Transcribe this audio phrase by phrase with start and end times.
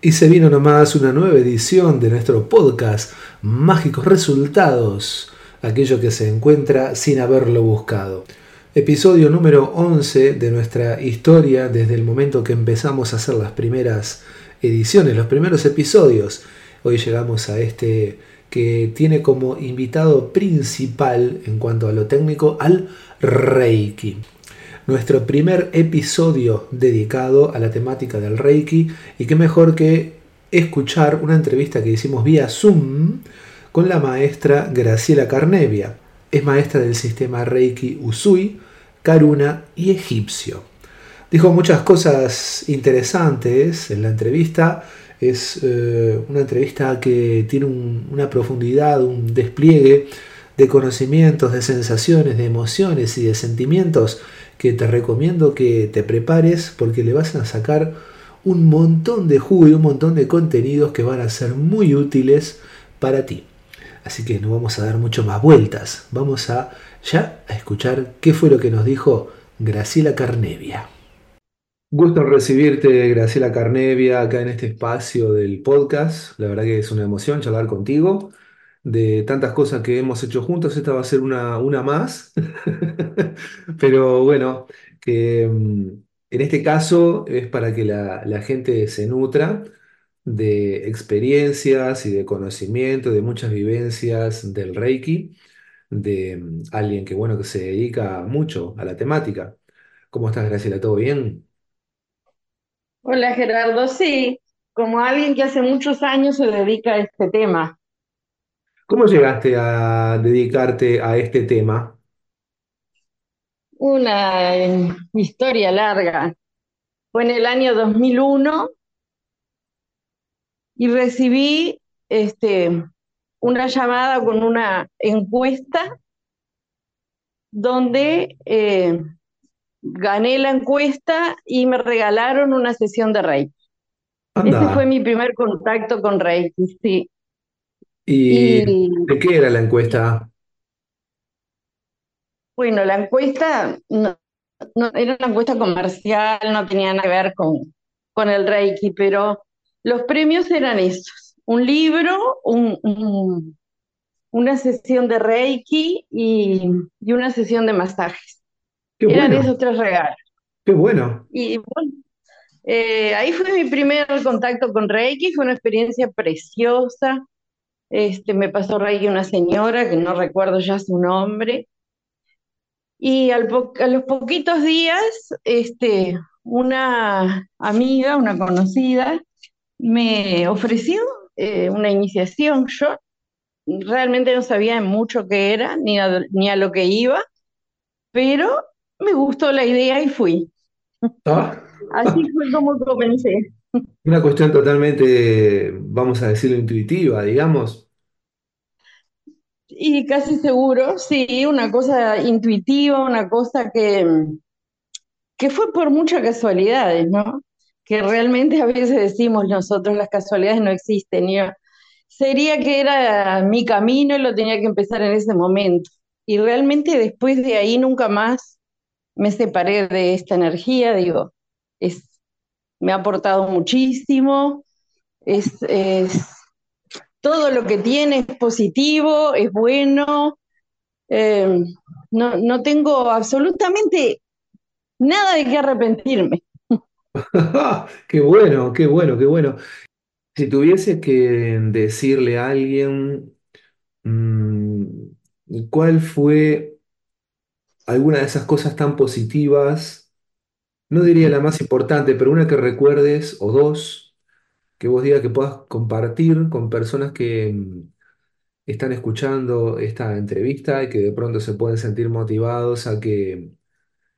[0.00, 6.28] Y se vino nomás una nueva edición de nuestro podcast Mágicos Resultados, aquello que se
[6.28, 8.24] encuentra sin haberlo buscado.
[8.76, 14.22] Episodio número 11 de nuestra historia desde el momento que empezamos a hacer las primeras
[14.62, 16.42] ediciones, los primeros episodios.
[16.84, 18.20] Hoy llegamos a este
[18.50, 22.88] que tiene como invitado principal en cuanto a lo técnico al
[23.20, 24.18] Reiki
[24.88, 28.88] nuestro primer episodio dedicado a la temática del Reiki
[29.18, 30.14] y qué mejor que
[30.50, 33.18] escuchar una entrevista que hicimos vía Zoom
[33.70, 35.98] con la maestra Graciela Carnevia.
[36.32, 38.58] Es maestra del sistema Reiki Usui,
[39.02, 40.62] Karuna y Egipcio.
[41.30, 44.84] Dijo muchas cosas interesantes en la entrevista.
[45.20, 50.08] Es eh, una entrevista que tiene una profundidad, un despliegue
[50.56, 54.22] de conocimientos, de sensaciones, de emociones y de sentimientos
[54.58, 57.94] que te recomiendo que te prepares porque le vas a sacar
[58.44, 62.60] un montón de jugo y un montón de contenidos que van a ser muy útiles
[62.98, 63.44] para ti.
[64.04, 66.06] Así que no vamos a dar mucho más vueltas.
[66.10, 66.70] Vamos a
[67.04, 70.88] ya a escuchar qué fue lo que nos dijo Graciela Carnevia.
[71.90, 76.38] Gusto recibirte, Graciela Carnevia, acá en este espacio del podcast.
[76.38, 78.30] La verdad que es una emoción charlar contigo
[78.84, 82.32] de tantas cosas que hemos hecho juntos, esta va a ser una, una más.
[83.80, 84.66] Pero bueno,
[85.00, 85.88] que mm,
[86.30, 89.64] en este caso es para que la, la gente se nutra
[90.24, 95.36] de experiencias y de conocimiento, de muchas vivencias del Reiki,
[95.90, 99.56] de mm, alguien que bueno que se dedica mucho a la temática.
[100.10, 100.80] ¿Cómo estás, Graciela?
[100.80, 101.46] ¿Todo bien?
[103.02, 104.40] Hola Gerardo, sí,
[104.72, 107.77] como alguien que hace muchos años se dedica a este tema.
[108.88, 111.94] ¿Cómo llegaste a dedicarte a este tema?
[113.76, 116.34] Una eh, historia larga.
[117.12, 118.70] Fue en el año 2001
[120.76, 122.82] y recibí este,
[123.40, 126.00] una llamada con una encuesta
[127.50, 129.02] donde eh,
[129.82, 133.54] gané la encuesta y me regalaron una sesión de Reiki.
[134.46, 137.10] Ese fue mi primer contacto con Reiki, sí.
[138.10, 138.64] ¿Y
[139.06, 140.28] de qué era la encuesta?
[142.58, 144.18] bueno, la encuesta no,
[144.92, 147.72] era una encuesta comercial, no tenía nada que ver con,
[148.12, 149.44] con el Reiki, pero
[149.84, 152.40] los premios eran esos, un libro,
[154.32, 156.68] una sesión de Reiki y,
[157.00, 158.42] una sesión de masajes.
[158.98, 160.16] Eran esos tres regalos.
[160.64, 161.28] qué bueno.
[161.30, 161.92] Y bueno,
[162.64, 167.24] eh, ahí fue mi primer contacto con Reiki, fue una experiencia preciosa.
[167.90, 171.68] Este, me pasó Reiki una señora, que no recuerdo ya su nombre,
[172.98, 173.48] y al
[173.80, 175.02] a los poquitos días,
[175.44, 179.20] este, una amiga, una conocida,
[179.78, 181.00] me ofreció
[181.36, 182.66] eh, una iniciación.
[182.68, 182.96] Yo
[183.66, 187.22] realmente no sabía mucho qué era, ni a, ni a lo que iba,
[188.10, 188.64] pero
[188.98, 190.50] me gustó la idea y fui.
[191.24, 191.62] Ah.
[191.92, 193.52] Así fue como comencé.
[194.04, 197.88] Una cuestión totalmente, vamos a decirlo, intuitiva, digamos.
[199.68, 204.04] Y casi seguro, sí, una cosa intuitiva, una cosa que,
[205.36, 207.42] que fue por muchas casualidades, ¿no?
[207.84, 211.28] Que realmente a veces decimos nosotros las casualidades no existen.
[211.28, 211.44] Yo,
[212.08, 215.90] sería que era mi camino y lo tenía que empezar en ese momento.
[216.26, 218.58] Y realmente después de ahí nunca más
[219.16, 221.32] me separé de esta energía, digo,
[221.80, 222.07] es,
[222.80, 224.64] me ha aportado muchísimo,
[225.24, 225.58] es,
[227.20, 230.38] todo lo que tiene es positivo, es bueno.
[231.08, 231.64] Eh,
[232.10, 234.20] no, no tengo absolutamente
[234.98, 236.42] nada de qué arrepentirme.
[238.08, 239.56] qué bueno, qué bueno, qué bueno.
[240.36, 243.34] Si tuviese que decirle a alguien
[244.04, 244.84] mm,
[245.70, 246.78] cuál fue
[247.86, 250.07] alguna de esas cosas tan positivas,
[250.90, 254.16] no diría la más importante, pero una que recuerdes o dos
[254.78, 257.82] que vos digas que puedas compartir con personas que mm,
[258.66, 263.52] están escuchando esta entrevista y que de pronto se pueden sentir motivados a que,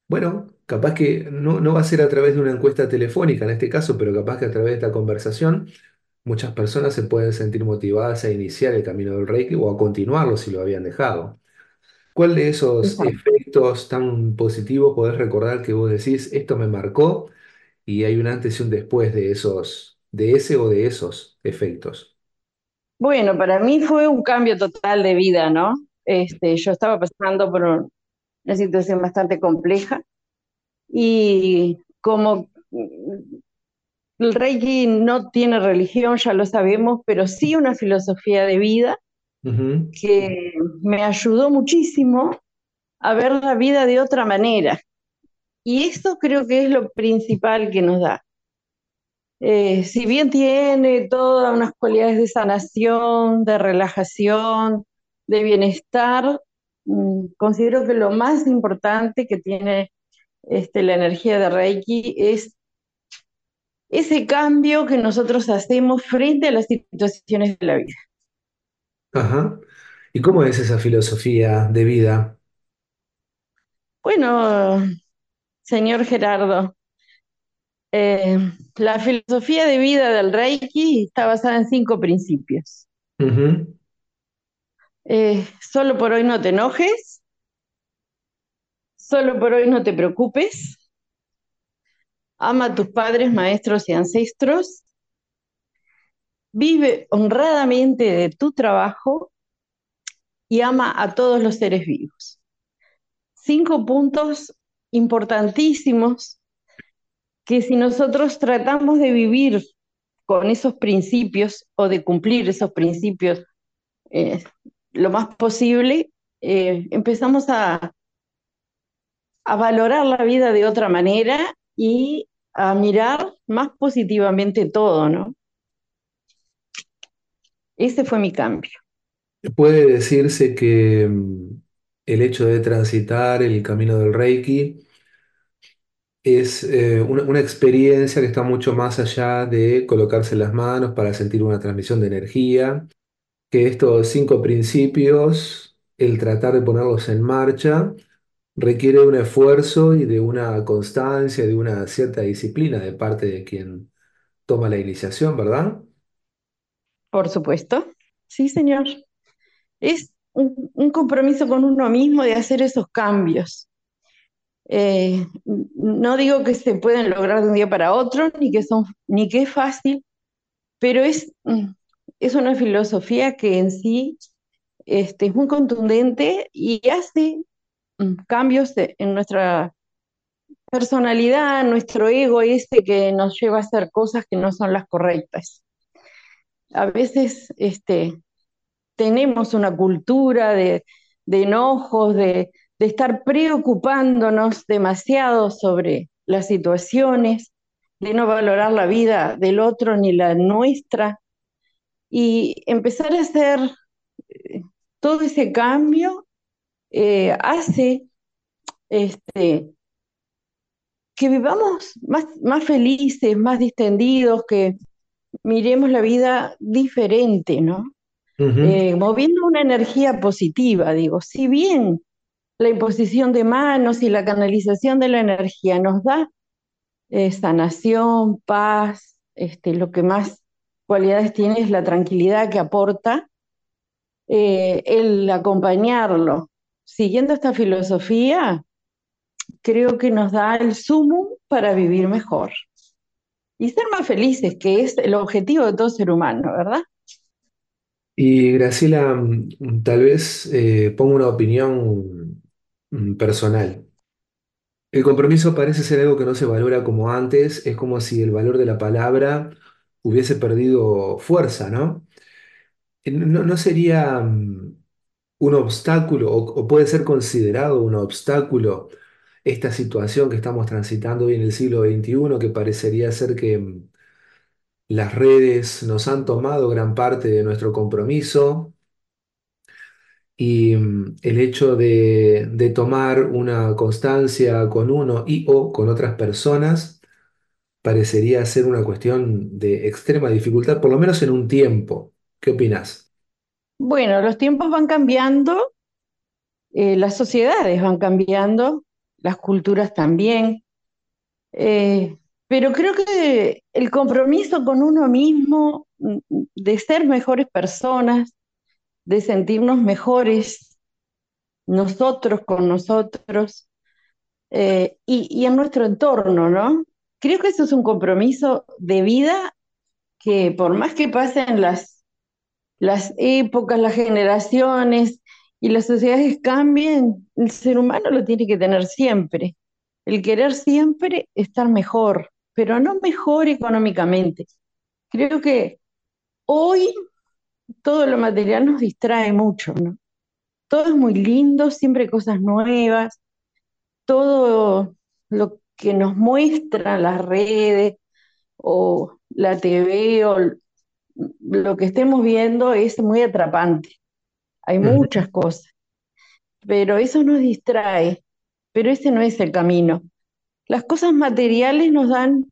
[0.09, 3.53] bueno, capaz que no, no va a ser a través de una encuesta telefónica en
[3.53, 5.69] este caso, pero capaz que a través de esta conversación
[6.25, 10.39] muchas personas se pueden sentir motivadas a iniciar el camino del Reiki o a continuarlo
[10.39, 11.40] si lo habían dejado.
[12.13, 17.31] ¿Cuál de esos efectos tan positivos podés recordar que vos decís, esto me marcó
[17.87, 22.19] y hay un antes y un después de esos de ese o de esos efectos?
[22.99, 25.75] Bueno, para mí fue un cambio total de vida, ¿no?
[26.05, 30.03] Este, yo estaba pasando por una situación bastante compleja
[30.89, 32.49] y como
[34.21, 38.99] el Reiki no tiene religión, ya lo sabemos, pero sí una filosofía de vida
[39.93, 40.53] que
[40.83, 42.39] me ayudó muchísimo
[43.01, 44.81] a ver la vida de otra manera.
[45.65, 48.25] Y esto creo que es lo principal que nos da.
[49.41, 54.85] Eh, si bien tiene todas unas cualidades de sanación, de relajación,
[55.27, 56.41] de bienestar,
[56.85, 59.93] mm, considero que lo más importante que tiene
[60.43, 62.57] este, la energía de Reiki es
[63.89, 67.95] ese cambio que nosotros hacemos frente a las situaciones de la vida.
[69.13, 69.59] Ajá.
[70.13, 72.37] ¿Y cómo es esa filosofía de vida?
[74.03, 74.83] Bueno,
[75.63, 76.75] señor Gerardo,
[77.93, 78.39] eh,
[78.77, 82.87] la filosofía de vida del Reiki está basada en cinco principios.
[85.05, 87.23] Eh, solo por hoy no te enojes,
[88.97, 90.77] solo por hoy no te preocupes,
[92.39, 94.83] ama a tus padres, maestros y ancestros,
[96.53, 99.30] vive honradamente de tu trabajo
[100.51, 102.41] y ama a todos los seres vivos.
[103.35, 104.53] Cinco puntos
[104.91, 106.41] importantísimos
[107.45, 109.63] que si nosotros tratamos de vivir
[110.27, 113.45] con esos principios o de cumplir esos principios
[114.11, 114.43] eh,
[114.93, 116.11] lo más posible,
[116.41, 117.93] eh, empezamos a,
[119.45, 125.35] a valorar la vida de otra manera y a mirar más positivamente todo, ¿no?
[127.77, 128.80] Ese fue mi cambio.
[129.57, 131.63] Puede decirse que mm,
[132.07, 134.81] el hecho de transitar el camino del Reiki
[136.23, 141.15] es eh, una, una experiencia que está mucho más allá de colocarse las manos para
[141.15, 142.87] sentir una transmisión de energía,
[143.51, 147.95] que estos cinco principios, el tratar de ponerlos en marcha,
[148.57, 153.91] requiere un esfuerzo y de una constancia, de una cierta disciplina de parte de quien
[154.47, 155.83] toma la iniciación, ¿verdad?
[157.11, 157.87] Por supuesto.
[158.27, 158.87] Sí, señor.
[159.81, 163.69] Es un, compromiso con uno mismo de hacer esos cambios.
[164.69, 168.85] Eh, no digo que se pueden lograr de un día para otro, ni que, son,
[169.09, 170.05] ni que es fácil,
[170.79, 171.71] pero es, mm,
[172.21, 174.19] es una filosofía que en sí
[174.87, 177.43] este, es muy contundente y hace
[177.99, 179.75] mm, cambios en nuestra
[180.71, 185.63] personalidad, nuestro ego ese que nos lleva a hacer cosas que no son las correctas.
[186.73, 188.21] A veces este,
[189.01, 190.85] tenemos una cultura de,
[191.27, 197.51] enojos, de, de estar preocupándonos demasiado sobre las situaciones,
[197.99, 201.19] de no valorar la vida del otro ni la nuestra,
[202.11, 203.61] y empezar a hacer
[204.29, 204.61] eh,
[205.01, 206.27] todo ese cambio
[206.91, 208.03] eh, hace
[208.91, 209.71] este,
[211.15, 214.77] que vivamos más, más felices, más distendidos, que
[215.43, 217.95] miremos la vida diferente, ¿no?
[218.43, 222.01] Eh, moviendo una energía positiva, digo, si bien
[222.59, 226.31] la imposición de manos y la canalización de la energía nos da
[227.11, 230.43] eh, sanación, paz, este, lo que más
[230.87, 233.29] cualidades tiene es la tranquilidad que aporta,
[234.27, 236.49] eh, el acompañarlo.
[236.85, 238.63] Siguiendo esta filosofía,
[239.61, 242.53] creo que nos da el sumo para vivir mejor
[243.59, 246.83] y ser más felices, que es el objetivo de todo ser humano, ¿verdad?
[248.23, 252.43] Y Graciela, mm, tal vez eh, pongo una opinión
[252.93, 253.87] Mm, personal.
[254.93, 258.31] El compromiso parece ser algo que no se valora como antes, es como si el
[258.33, 259.51] valor de la palabra
[260.03, 262.07] hubiese perdido fuerza, ¿no?
[263.05, 264.77] ¿No, sería mm,
[265.39, 268.89] un obstáculo o, puede ser considerado un obstáculo
[269.45, 273.83] esta situación que estamos transitando hoy en el siglo XXI, que parecería ser que
[274.91, 278.75] las redes nos han tomado gran parte de nuestro compromiso?
[280.37, 287.01] Y mm, el hecho de, tomar una constancia con uno y o con otras personas
[287.83, 292.13] parecería ser una cuestión de extrema dificultad, por lo menos en un tiempo.
[292.41, 293.13] ¿Qué opinas?
[293.79, 295.73] Bueno, los tiempos van cambiando,
[296.73, 298.85] eh, las sociedades van cambiando,
[299.19, 300.65] las culturas también,
[301.53, 302.17] eh,
[302.51, 306.19] pero creo que el compromiso con uno mismo mm,
[306.57, 308.35] de ser mejores personas,
[309.05, 310.77] de sentirnos mejores
[311.67, 313.69] nosotros con nosotros
[314.51, 316.83] eh, y, en nuestro entorno, ¿no?
[317.21, 319.55] Creo que eso es un compromiso de vida
[320.19, 322.05] que por más que pasen las,
[322.81, 325.21] las épocas, las generaciones
[325.61, 329.55] y las sociedades cambien, el ser humano lo tiene que tener siempre.
[330.05, 334.47] El querer siempre estar mejor, pero no mejor económicamente.
[335.09, 335.81] Creo que
[336.45, 336.95] hoy
[337.81, 339.97] todo lo material nos distrae mucho, ¿no?
[340.69, 343.19] Todo es muy lindo, siempre hay cosas nuevas,
[344.05, 344.95] todo
[345.31, 347.97] lo que nos muestran las redes
[348.59, 350.37] o la TV o
[351.41, 353.97] lo que estemos viendo es muy atrapante.
[354.61, 355.75] Hay muchas cosas,
[356.67, 358.23] pero eso nos distrae,
[358.73, 360.03] pero ese no es el camino.
[360.69, 362.50] Las cosas materiales nos dan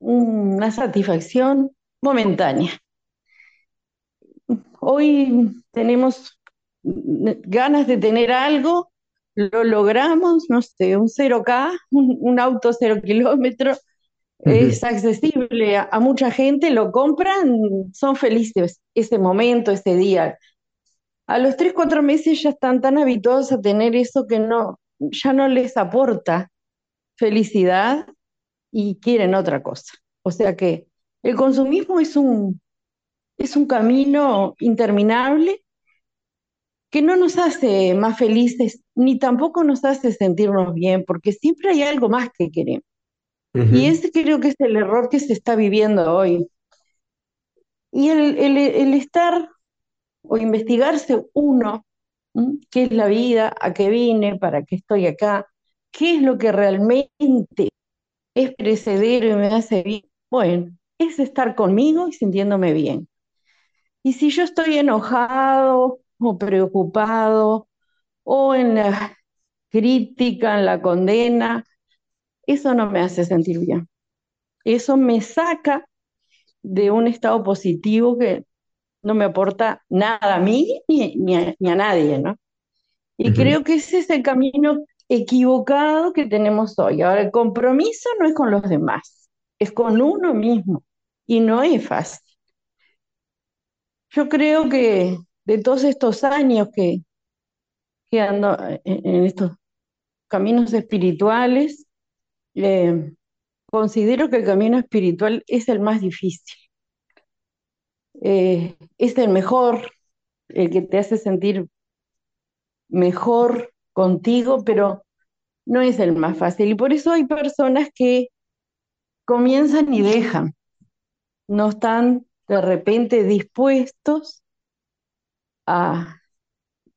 [0.00, 1.70] una satisfacción
[2.02, 2.72] momentánea.
[4.80, 6.38] Hoy tenemos
[6.82, 8.90] ganas de tener algo,
[9.34, 13.80] lo logramos, no sé, un 0K, un, auto 0 kilómetros,
[14.38, 17.58] es accesible a, mucha gente, lo compran,
[17.92, 20.38] son felices ese momento, ese día.
[21.26, 25.34] A los 3, 4 meses ya están tan habituados a tener eso que no, ya
[25.34, 26.50] no les aporta
[27.16, 28.06] felicidad
[28.70, 29.94] y quieren otra cosa.
[30.22, 30.86] O sea que
[31.22, 32.60] el consumismo es un,
[33.38, 35.62] es un camino interminable
[36.90, 41.82] que no nos hace más felices ni tampoco nos hace sentirnos bien, porque siempre hay
[41.82, 42.84] algo más que queremos.
[43.52, 46.46] Y ese creo que es el error que se está viviendo hoy.
[47.90, 49.48] Y el, el, estar
[50.22, 51.84] o investigarse uno,
[52.70, 55.46] qué es la vida, a qué vine, para qué estoy acá,
[55.90, 57.69] qué es lo que realmente
[58.44, 60.02] es preceder y me hace bien.
[60.30, 63.08] Bueno, es estar conmigo y sintiéndome bien.
[64.02, 67.68] Y si yo estoy enojado o preocupado
[68.22, 69.16] o en la
[69.70, 71.64] crítica, en la condena,
[72.46, 73.88] eso no me hace sentir bien.
[74.64, 75.86] Eso me saca
[76.62, 78.44] de un estado positivo que
[79.02, 82.36] no me aporta nada a mí ni, a, nadie, ¿no?
[83.16, 84.78] Y creo que ese es el camino
[85.10, 87.02] equivocado que tenemos hoy.
[87.02, 90.84] Ahora, el compromiso no es con los demás, es con uno mismo
[91.26, 92.20] y no es fácil.
[94.10, 97.02] Yo creo que de todos estos años que,
[98.10, 99.52] que ando en, estos
[100.28, 101.86] caminos espirituales,
[102.54, 103.12] eh,
[103.66, 106.56] considero que el camino espiritual es el más difícil.
[108.22, 109.90] Eh, es el mejor,
[110.48, 111.66] el que te hace sentir
[112.88, 115.04] mejor contigo, pero
[115.66, 116.68] no es el más fácil.
[116.68, 118.28] Y por eso hay personas que
[119.24, 120.54] comienzan y dejan.
[121.48, 124.42] No están de repente dispuestos
[125.66, 126.16] a,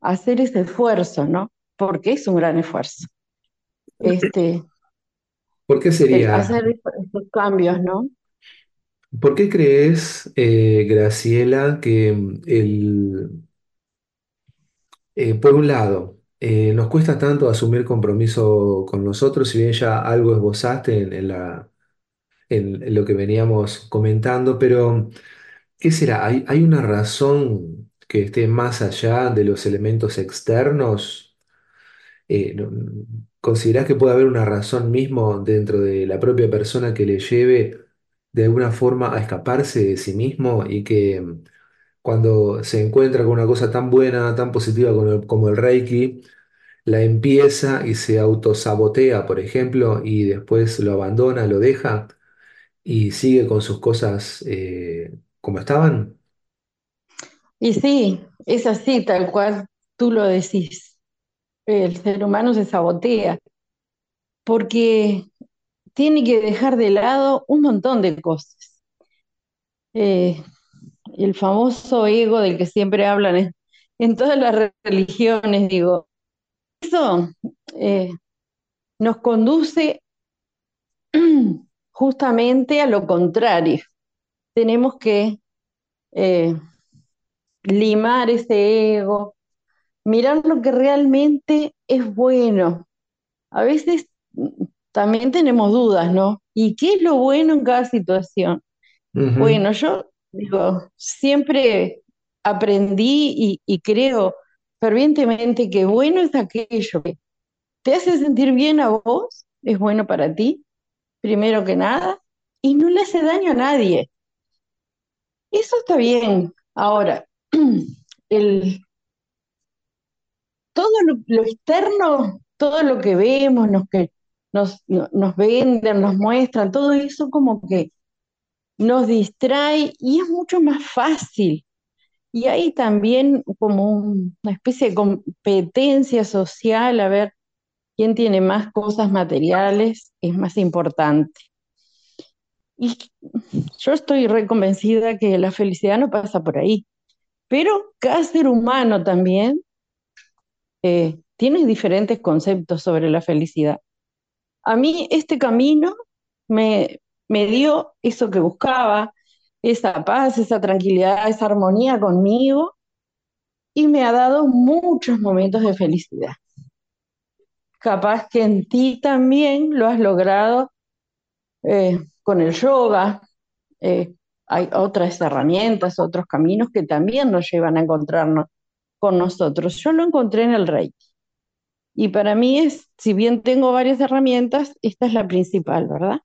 [0.01, 1.51] hacer ese esfuerzo, ¿no?
[1.77, 3.07] Porque es un gran esfuerzo.
[4.00, 4.63] Este,
[5.65, 6.35] ¿Por qué sería?
[6.35, 8.09] Hacer estos cambios, ¿no?
[9.21, 13.29] ¿Por qué crees, eh, Graciela, que el,
[15.15, 20.01] eh, por un lado, eh, nos cuesta tanto asumir compromiso con nosotros, si bien ya
[20.01, 21.01] algo esbozaste
[22.50, 25.09] en, lo que veníamos comentando, pero
[25.79, 26.25] ¿qué será?
[26.25, 31.38] ¿Hay, una razón que esté más allá de los elementos externos?
[32.27, 32.55] Eh,
[33.41, 37.85] ¿considerás que puede haber una razón mismo dentro de la propia persona que le lleve
[38.31, 41.23] de alguna forma a escaparse de sí mismo y que
[42.03, 44.93] cuando se encuentra con una cosa tan buena, tan positiva
[45.27, 46.24] como el, Reiki,
[46.86, 52.10] la empieza y se autosabotea, por ejemplo, y después lo abandona, lo deja
[52.83, 56.19] y sigue con sus cosas eh, como estaban?
[57.60, 59.67] Y sí, es así, tal cual
[59.98, 60.98] tú lo decís.
[61.65, 63.39] El ser humano se sabotea
[64.43, 65.25] porque
[65.93, 68.81] tiene que dejar de lado un montón de cosas.
[69.93, 70.43] Eh,
[71.17, 73.53] el famoso ego del que siempre hablan
[74.00, 76.08] en, todas las religiones, digo,
[76.82, 77.29] eso
[77.75, 78.12] eh,
[79.00, 80.01] nos conduce
[81.91, 83.82] justamente a lo contrario.
[84.53, 85.39] Tenemos que
[86.12, 86.55] eh,
[87.63, 89.36] limar ese ego,
[90.03, 92.88] mirar lo que realmente es bueno.
[93.51, 96.41] A veces mm, también tenemos dudas, ¿no?
[96.53, 98.62] ¿Y qué es lo bueno en cada situación?
[99.15, 102.03] Bueno, yo digo, siempre
[102.43, 104.35] aprendí y, creo
[104.81, 107.17] fervientemente que bueno es aquello que
[107.83, 110.65] te hace sentir bien a vos, es bueno para ti,
[111.21, 112.19] primero que nada,
[112.61, 114.09] y no le hace daño a nadie.
[115.51, 116.53] Eso está bien.
[116.75, 117.25] Ahora,
[118.29, 118.81] el,
[120.73, 120.89] todo
[121.27, 124.11] lo, externo, todo lo que vemos, nos, que
[124.51, 127.91] nos, nos venden, nos muestran, todo eso como que
[128.77, 131.65] nos distrae y es mucho más fácil.
[132.32, 137.34] Y hay también como una especie de competencia social, a ver
[137.96, 141.42] quién tiene más cosas materiales, es más importante.
[142.77, 142.98] Y
[143.77, 146.86] yo estoy reconvencida que la felicidad no pasa por ahí,
[147.48, 149.62] pero cada ser humano también
[150.82, 153.80] eh, tiene diferentes conceptos sobre la felicidad.
[154.63, 155.96] A mí este camino
[156.48, 159.13] me, me dio eso que buscaba,
[159.62, 162.75] esa paz, esa tranquilidad, esa armonía conmigo
[163.74, 166.34] y me ha dado muchos momentos de felicidad.
[167.80, 170.72] Capaz que en ti también lo has logrado
[171.63, 173.22] eh, con el yoga.
[173.82, 174.15] Eh,
[174.48, 178.46] hay otras herramientas, otros caminos que también nos llevan a encontrarnos
[179.00, 179.75] con nosotros.
[179.77, 180.96] Yo lo encontré en el Reiki.
[181.96, 186.20] Y para mí es, si bien tengo varias herramientas, esta es la principal, ¿verdad?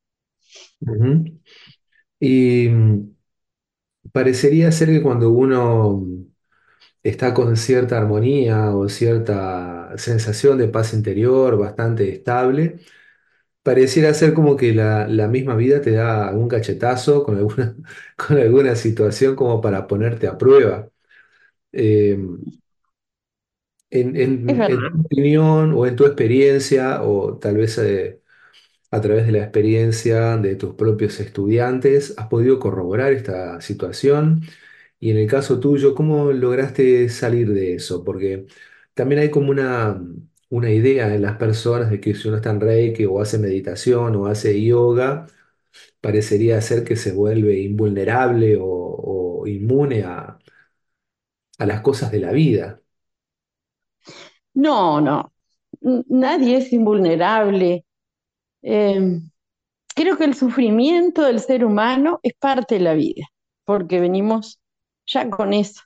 [2.20, 3.14] Y mm,
[4.12, 6.04] parecería ser que cuando uno
[7.02, 12.78] está con cierta armonía o cierta sensación de paz interior bastante estable,
[13.62, 17.76] pareciera ser como que la, la misma vida te da algún cachetazo con alguna,
[18.16, 20.90] con alguna situación como para ponerte a prueba.
[21.72, 22.18] Eh,
[23.90, 24.90] en, Es en- en verdad.
[24.92, 28.22] tu opinión o en tu experiencia, o tal vez eh,
[28.90, 34.42] a través de la experiencia de tus propios estudiantes, ¿has podido corroborar esta situación?
[35.00, 38.04] Y en el caso tuyo, ¿cómo lograste salir de eso?
[38.04, 38.46] Porque
[38.94, 40.00] también hay como una,
[40.50, 44.16] una idea en las personas de que si uno está en Reiki o hace meditación
[44.16, 45.26] o hace yoga,
[46.00, 48.64] parecería ser que se vuelve invulnerable o,
[49.42, 50.38] o inmune a,
[51.58, 52.80] a las cosas de la vida.
[54.54, 55.32] No, no.
[56.08, 57.84] Nadie es invulnerable.
[58.62, 59.20] Eh,
[59.94, 63.26] creo que el sufrimiento del ser humano es parte de la vida,
[63.64, 64.60] porque venimos
[65.06, 65.82] ya con eso.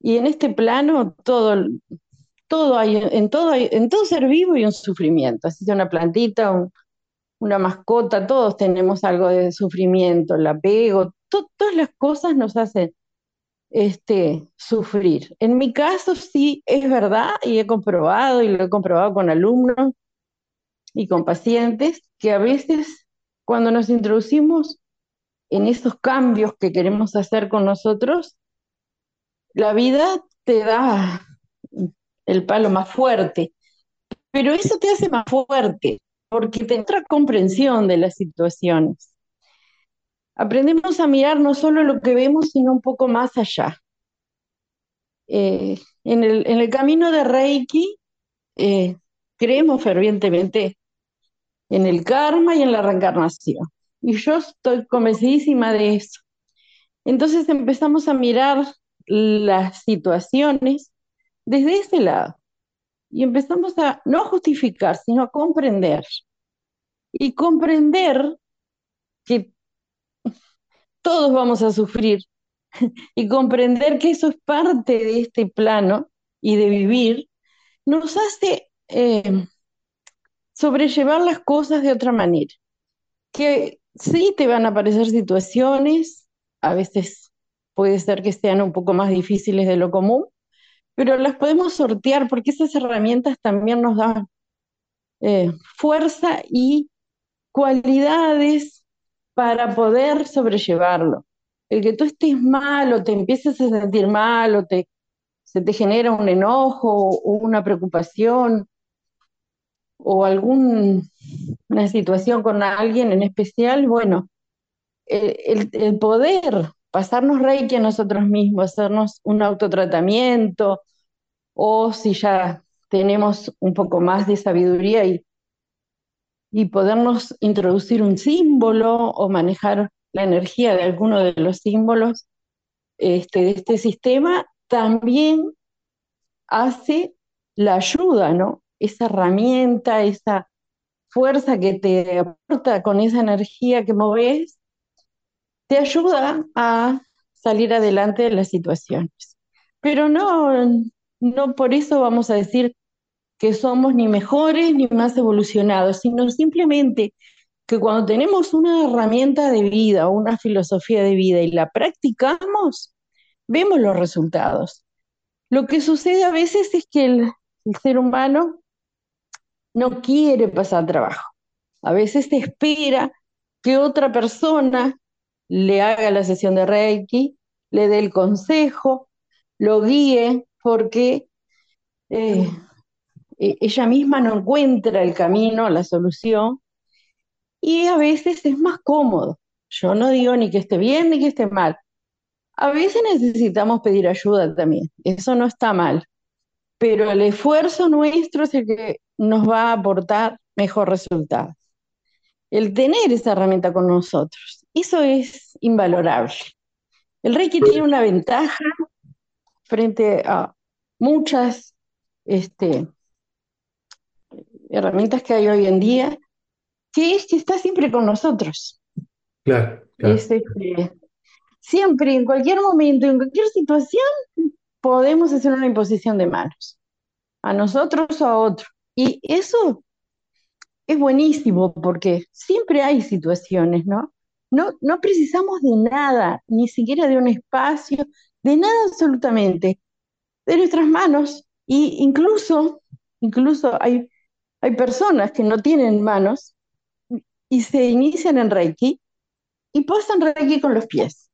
[0.00, 1.66] Y en este plano todo,
[2.48, 5.88] todo hay, en todo hay- en todo ser vivo hay un sufrimiento, así sea una
[5.90, 6.72] plantita, un-
[7.40, 12.92] una mascota, todos tenemos algo de sufrimiento, el apego, to- todas las cosas nos hacen
[13.70, 15.34] este, sufrir.
[15.40, 19.92] En mi caso sí es verdad y he comprobado y lo he comprobado con alumnos
[20.94, 23.06] y con pacientes que a veces
[23.44, 24.78] cuando nos introducimos
[25.50, 28.36] en esos cambios que queremos hacer con nosotros,
[29.54, 31.26] la vida te da
[32.26, 33.52] el palo más fuerte,
[34.30, 39.14] pero eso te hace más fuerte porque te entra comprensión de las situaciones.
[40.34, 43.78] Aprendemos a mirar no solo lo que vemos, sino un poco más allá.
[45.26, 47.96] Eh, en el, en el camino de Reiki,
[48.56, 48.96] eh,
[49.36, 50.76] creemos fervientemente
[51.72, 53.66] en el karma y en la reencarnación.
[54.02, 56.20] Y yo estoy convencidísima de eso.
[57.04, 58.66] Entonces empezamos a mirar
[59.06, 60.92] las situaciones
[61.46, 62.36] desde ese lado
[63.10, 66.04] y empezamos a no justificar, sino a comprender.
[67.12, 68.36] Y comprender
[69.24, 69.52] que
[71.00, 72.20] todos vamos a sufrir
[73.14, 76.10] y comprender que eso es parte de este plano
[76.42, 77.28] y de vivir,
[77.86, 79.46] nos hace eh,
[80.54, 82.52] sobrellevar las cosas de otra manera.
[83.32, 86.28] Que sí te van a aparecer situaciones,
[86.62, 87.32] a veces
[87.74, 90.26] puede ser que sean un poco más difíciles de lo común,
[90.94, 94.28] pero las podemos sortear porque esas herramientas también nos dan
[95.20, 96.90] eh, fuerza y
[97.52, 98.84] cualidades
[99.34, 101.26] para poder sobrellevarlo.
[101.70, 104.88] El que tú estés mal o te empieces a sentir mal o te,
[105.44, 108.68] se te genera un enojo o una preocupación
[110.04, 111.02] o alguna
[111.90, 114.28] situación con alguien en especial, bueno,
[115.06, 120.80] el, el, poder pasarnos reiki a nosotros mismos, hacernos un autotratamiento,
[121.54, 125.24] o si ya tenemos un poco más de sabiduría y,
[126.50, 132.26] y podernos introducir un símbolo o manejar la energía de alguno de los símbolos
[132.98, 135.52] este, de este sistema, también
[136.46, 137.14] hace
[137.54, 138.61] la ayuda, ¿no?
[138.82, 140.48] Esa herramienta, esa
[141.10, 144.58] fuerza que te aporta con esa energía que moves,
[145.66, 147.02] te ayuda a
[147.34, 149.36] salir adelante de las situaciones.
[149.80, 150.84] Pero no,
[151.20, 152.76] no por eso vamos a decir
[153.38, 157.14] que somos ni mejores ni más evolucionados, sino simplemente
[157.66, 162.94] que cuando tenemos una herramienta de vida una filosofía de vida y la practicamos,
[163.48, 164.84] vemos los resultados.
[165.50, 167.32] Lo que sucede a veces es que el,
[167.66, 168.61] el ser humano
[169.74, 171.30] no quiere pasar trabajo.
[171.82, 173.12] A veces espera
[173.62, 174.98] que otra persona
[175.48, 177.38] le haga la sesión de Reiki,
[177.70, 179.08] le dé el consejo,
[179.58, 181.28] lo guíe, porque
[182.10, 182.48] eh,
[183.38, 186.60] e-, ella misma no encuentra el camino, la solución,
[187.60, 189.38] y a veces es más cómodo.
[189.70, 191.78] Yo no digo ni que esté bien ni que esté mal.
[192.56, 196.04] A veces necesitamos pedir ayuda también, eso no está mal,
[196.78, 201.54] pero el esfuerzo nuestro es el que nos va a aportar mejor resultado.
[202.50, 206.34] El tener esa herramienta con nosotros, eso es invalorable.
[207.22, 208.64] El Reiki tiene una ventaja
[209.62, 210.52] frente a
[210.98, 211.74] muchas
[212.24, 212.88] este,
[214.70, 216.18] herramientas que hay hoy en día,
[216.92, 218.82] que es que está siempre con nosotros.
[219.44, 220.14] Claro, claro.
[220.14, 220.92] Es, este,
[221.60, 224.02] siempre, en cualquier momento, en cualquier situación,
[224.80, 226.78] podemos hacer una imposición de manos,
[227.42, 228.66] a nosotros o a otro.
[229.04, 229.82] Y eso
[230.86, 234.12] es buenísimo porque siempre hay situaciones, ¿no?
[234.50, 238.06] No, no precisamos de nada, ni siquiera de un espacio,
[238.42, 239.80] de nada absolutamente,
[240.46, 241.46] de nuestras manos.
[241.66, 242.82] Y incluso,
[243.20, 244.08] incluso hay,
[244.62, 246.54] hay personas que no tienen manos
[247.48, 249.00] y se inician en Reiki
[249.72, 251.30] y pasan Reiki con los pies.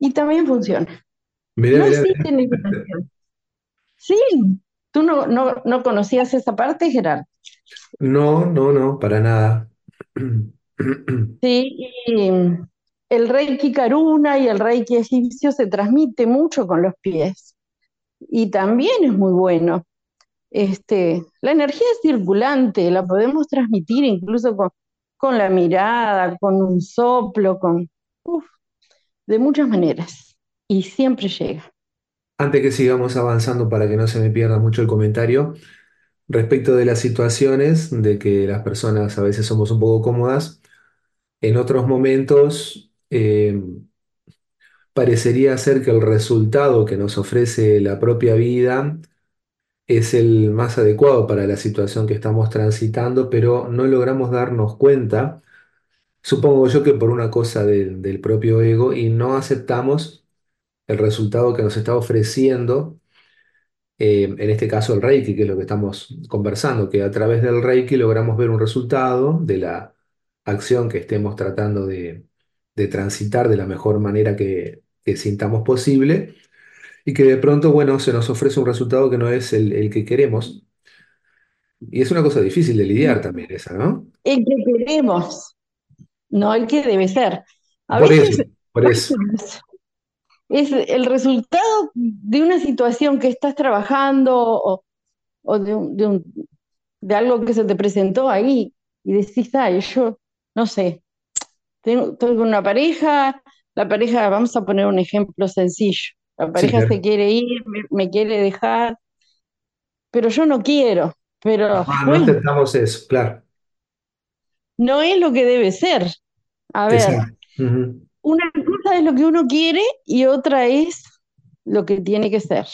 [0.00, 1.04] Y también funciona.
[1.56, 2.38] Mirá, No mirá, existe mirá.
[3.96, 4.14] Sí,
[4.98, 7.24] tú no, no, no conocías esa parte, Gerardo.
[8.00, 9.68] No, no, no, para nada.
[11.40, 12.30] Sí, y
[13.08, 17.54] el Reiki Karuna y el Reiki egipcio se transmite mucho con los pies.
[18.20, 19.84] Y también es muy bueno.
[20.50, 24.70] Este, la energía es circulante, la podemos transmitir incluso con,
[25.16, 27.88] con la mirada, con un soplo, con,
[28.24, 28.44] uf,
[29.26, 30.38] de muchas maneras.
[30.68, 31.72] Y siempre llega.
[32.38, 35.54] Antes que sigamos avanzando para que no se me pierda mucho el comentario,
[36.28, 40.60] respecto de las situaciones de que las personas a veces somos un poco cómodas,
[41.42, 43.60] en otros momentos eh,
[44.92, 48.98] parecería ser que el resultado que nos ofrece la propia vida
[49.86, 55.42] es el más adecuado para la situación que estamos transitando, pero no logramos darnos cuenta,
[56.22, 60.17] supongo yo que por una cosa del del propio ego, y no aceptamos
[60.88, 63.00] el resultado que nos está ofreciendo
[63.98, 67.42] eh, en este caso el Reiki, que es lo que estamos conversando, que a través
[67.42, 69.94] del Reiki logramos ver un resultado de la
[70.44, 72.24] acción que estemos tratando de,
[72.76, 76.36] de transitar de la mejor manera que, que sintamos posible
[77.04, 79.90] y que de pronto, bueno, se nos ofrece un resultado que no es el, el
[79.90, 80.64] que queremos.
[81.80, 84.06] Y es una cosa difícil de lidiar también esa, ¿no?
[84.24, 85.56] El que queremos,
[86.30, 87.44] no el que debe ser.
[87.88, 89.14] A Por eso, por eso.
[90.48, 94.84] Es el resultado de una situación que estás trabajando o,
[95.44, 96.24] o de, un- de, un-
[97.00, 100.18] de algo que se te presentó ahí y decís, ay, yo
[100.54, 101.02] no sé,
[101.82, 103.42] tengo, tengo una pareja,
[103.74, 106.00] la pareja, vamos a poner un ejemplo sencillo,
[106.38, 106.88] la Sí, pareja claro.
[106.88, 108.98] se quiere ir, me, me quiere dejar,
[110.10, 113.42] pero yo no quiero, pero Ah, no bueno, aceptamos eso, claro.
[114.78, 116.12] no es lo que debe ser.
[116.74, 117.24] A ver.
[118.28, 121.02] Una cosa es lo que uno quiere y otra es
[121.64, 122.66] lo que tiene que ser.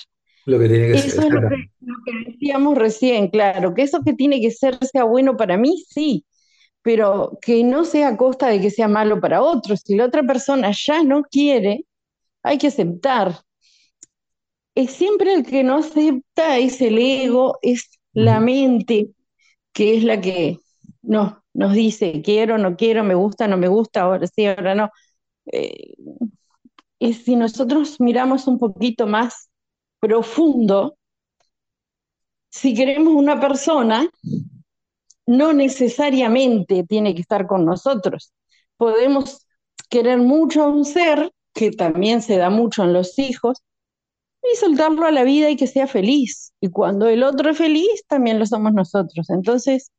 [0.46, 1.72] Lo que tiene que ser, Eso es lo que, exactamente.
[1.80, 5.84] lo que decíamos recién, claro, que eso que tiene que ser sea bueno para mí,
[5.88, 6.24] sí,
[6.82, 9.82] pero que no sea a costa de que sea malo para otros.
[9.84, 11.86] Si la otra persona ya no quiere,
[12.42, 13.40] hay que aceptar.
[14.74, 19.10] Es siempre el que no acepta es el ego, es la mente,
[19.72, 20.58] que es la que
[21.02, 24.90] no, nos dice quiero, no quiero, me gusta, no me gusta, ahora sí, ahora no.
[25.52, 25.94] Eh,
[26.98, 29.50] y si nosotros miramos un poquito más
[30.00, 30.96] profundo,
[32.50, 34.09] si queremos una persona,
[35.26, 38.33] no necesariamente tiene que estar con nosotros.
[38.76, 39.46] Podemos
[39.88, 43.62] querer mucho a un ser, que también se da mucho en los hijos,
[44.42, 46.52] y soltarlo a la vida y que sea feliz.
[46.61, 49.30] Y cuando el otro es feliz, también lo somos nosotros.
[49.30, 49.90] Entonces,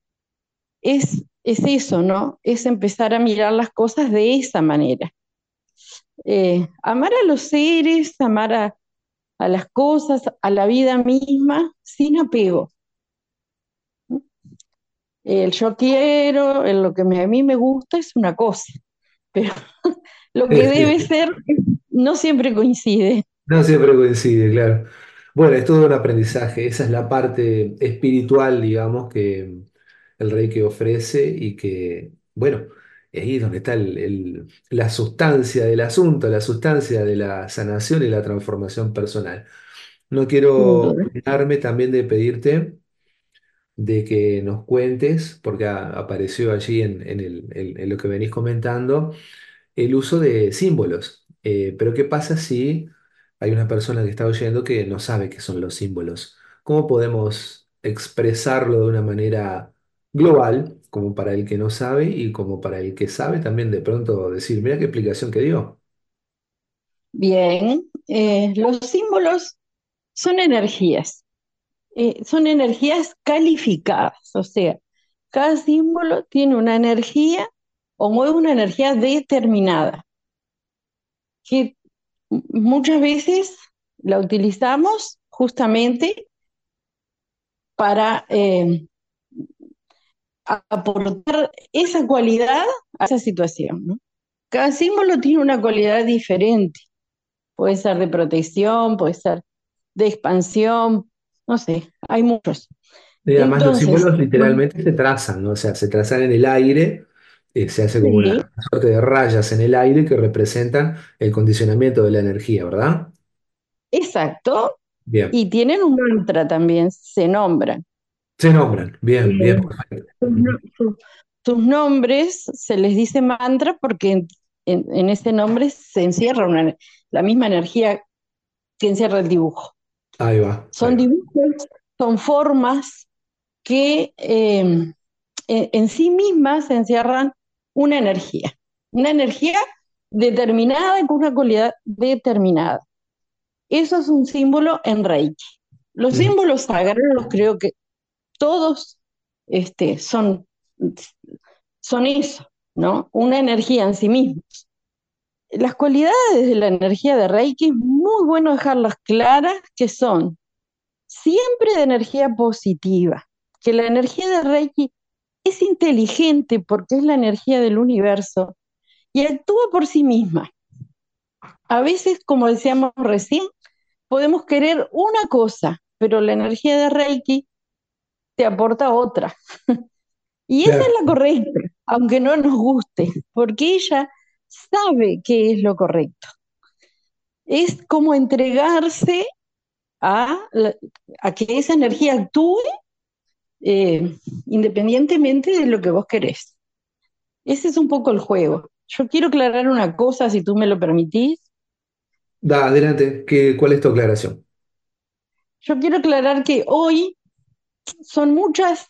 [0.81, 2.39] es, es eso, ¿no?
[2.43, 5.11] Es empezar a mirar las cosas de esa manera.
[6.25, 8.77] Eh, amar a los seres, amar a,
[9.39, 12.71] a las cosas, a la vida misma, sin apego.
[15.25, 18.71] El yo quiero, el lo que me- a mí me gusta es una cosa,
[19.33, 19.53] pero
[20.33, 21.37] lo que debe ser
[21.89, 23.25] no siempre coincide.
[23.45, 24.85] No siempre coincide, claro.
[25.35, 26.65] Bueno, es todo un aprendizaje.
[26.67, 29.61] Esa es la parte espiritual, digamos, que
[30.17, 32.67] el Reiki ofrece y que, bueno,
[33.19, 38.03] ahí es donde está el- el- la sustancia del asunto, la sustancia de la sanación
[38.03, 39.45] y la transformación personal.
[40.09, 42.79] No quiero olvidarme también de pedirte
[43.75, 48.07] de que nos cuentes, porque a- apareció allí en, en el- en- en lo que
[48.07, 49.13] venís comentando,
[49.75, 51.25] el uso de símbolos.
[51.43, 52.89] Eh, pero ¿qué pasa si
[53.39, 56.37] hay una persona que está oyendo que no sabe qué son los símbolos?
[56.63, 59.73] ¿Cómo podemos expresarlo de una manera
[60.13, 63.81] global, como para el que no sabe y como para el que sabe también de
[63.81, 65.81] pronto decir, mira qué explicación que dio.
[67.11, 69.57] Bien, eh, los símbolos
[70.13, 71.23] son energías,
[71.95, 74.79] eh, son energías calificadas, o sea,
[75.31, 77.49] cada símbolo tiene una energía
[77.97, 80.05] o mueve una energía determinada,
[81.43, 81.77] que
[82.29, 83.57] muchas veces
[83.97, 86.27] la utilizamos justamente
[87.75, 88.87] para eh,
[90.45, 92.63] aportar esa cualidad
[92.99, 93.85] a esa situación.
[93.85, 93.99] ¿no?
[94.49, 96.79] Cada símbolo tiene una cualidad diferente.
[97.55, 99.41] Puede ser de protección, puede ser
[99.93, 101.09] de expansión,
[101.47, 102.67] no sé, hay muchos.
[103.23, 105.51] Y además los símbolos literalmente se trazan, ¿no?
[105.51, 107.05] O sea, se trazan en el aire,
[107.53, 111.31] eh, se hace como sí, una suerte de rayas en el aire que representan el
[111.31, 113.07] condicionamiento de la energía, ¿verdad?
[113.91, 115.29] exacto, Bien.
[115.31, 117.85] y tienen un mantra también, se nombran.
[118.37, 118.97] Se nombran.
[119.01, 119.61] Bien, bien,
[120.77, 120.95] sus,
[121.43, 124.27] sus nombres se les dice mantra porque en,
[124.65, 126.75] en- en ese nombre se encierra una,
[127.11, 128.01] la misma energía
[128.79, 129.73] que encierra el dibujo.
[130.19, 130.97] Ahí va, ahí Son va.
[130.97, 131.67] dibujos,
[131.97, 133.07] son formas
[133.63, 134.95] que eh, en,
[135.47, 137.33] en sí mismas encierran
[137.73, 138.53] una energía,
[138.91, 139.59] una energía
[140.11, 142.81] determinada con una cualidad determinada.
[143.69, 145.45] Eso es un símbolo en Reiki.
[145.93, 146.17] Los Ujú.
[146.17, 147.71] símbolos sagrados creo que
[148.37, 148.99] todos
[149.47, 150.47] este, son,
[151.81, 153.09] son eso, ¿no?
[153.11, 154.67] Una energía en sí mismos.
[155.51, 160.37] Las cualidades de la energía de Reiki es muy bueno dejarlas claras que son
[161.07, 163.25] siempre de energía positiva,
[163.61, 164.91] que la energía de Reiki
[165.43, 168.57] es inteligente porque es la energía del universo
[169.13, 170.51] y actúa por sí misma.
[171.69, 173.43] A veces, como decíamos recién,
[174.07, 177.47] podemos querer una cosa, pero la energía de Reiki
[178.35, 179.33] te aporta otra.
[180.47, 184.09] Y esa es la correcta, aunque no nos guste, porque ella
[184.47, 186.27] sabe qué es lo correcto.
[187.47, 189.25] Es como entregarse
[190.01, 190.75] a, la-
[191.21, 192.57] a que esa energía actúe
[193.61, 196.55] eh, independientemente de lo que vos querés.
[197.45, 198.69] Ese es un poco el juego.
[198.87, 201.39] Yo quiero aclarar una cosa, si tú me lo permitís.
[202.41, 203.25] Da, adelante.
[203.25, 204.45] ¿Qué, cuál es tu aclaración?
[205.59, 207.17] Yo quiero aclarar que hoy
[208.03, 208.87] son muchas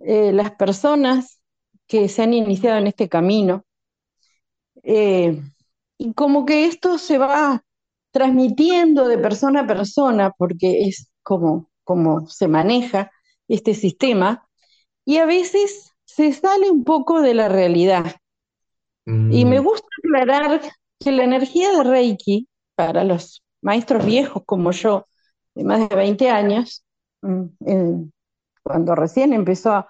[0.00, 1.40] eh, las personas
[1.86, 3.64] que se han iniciado en este camino
[4.82, 5.40] eh,
[5.98, 7.64] y como que esto se va
[8.10, 13.10] transmitiendo de persona a persona porque es como, como se maneja
[13.48, 14.48] este sistema
[15.04, 18.16] y a veces se sale un poco de la realidad.
[19.28, 20.60] Y me Mm, gusta aclarar
[21.00, 25.06] que la energía de Reiki, para los maestros viejos como yo,
[25.54, 26.84] de más de 20 años,
[27.22, 28.12] en-
[28.62, 29.86] cuando recién empezó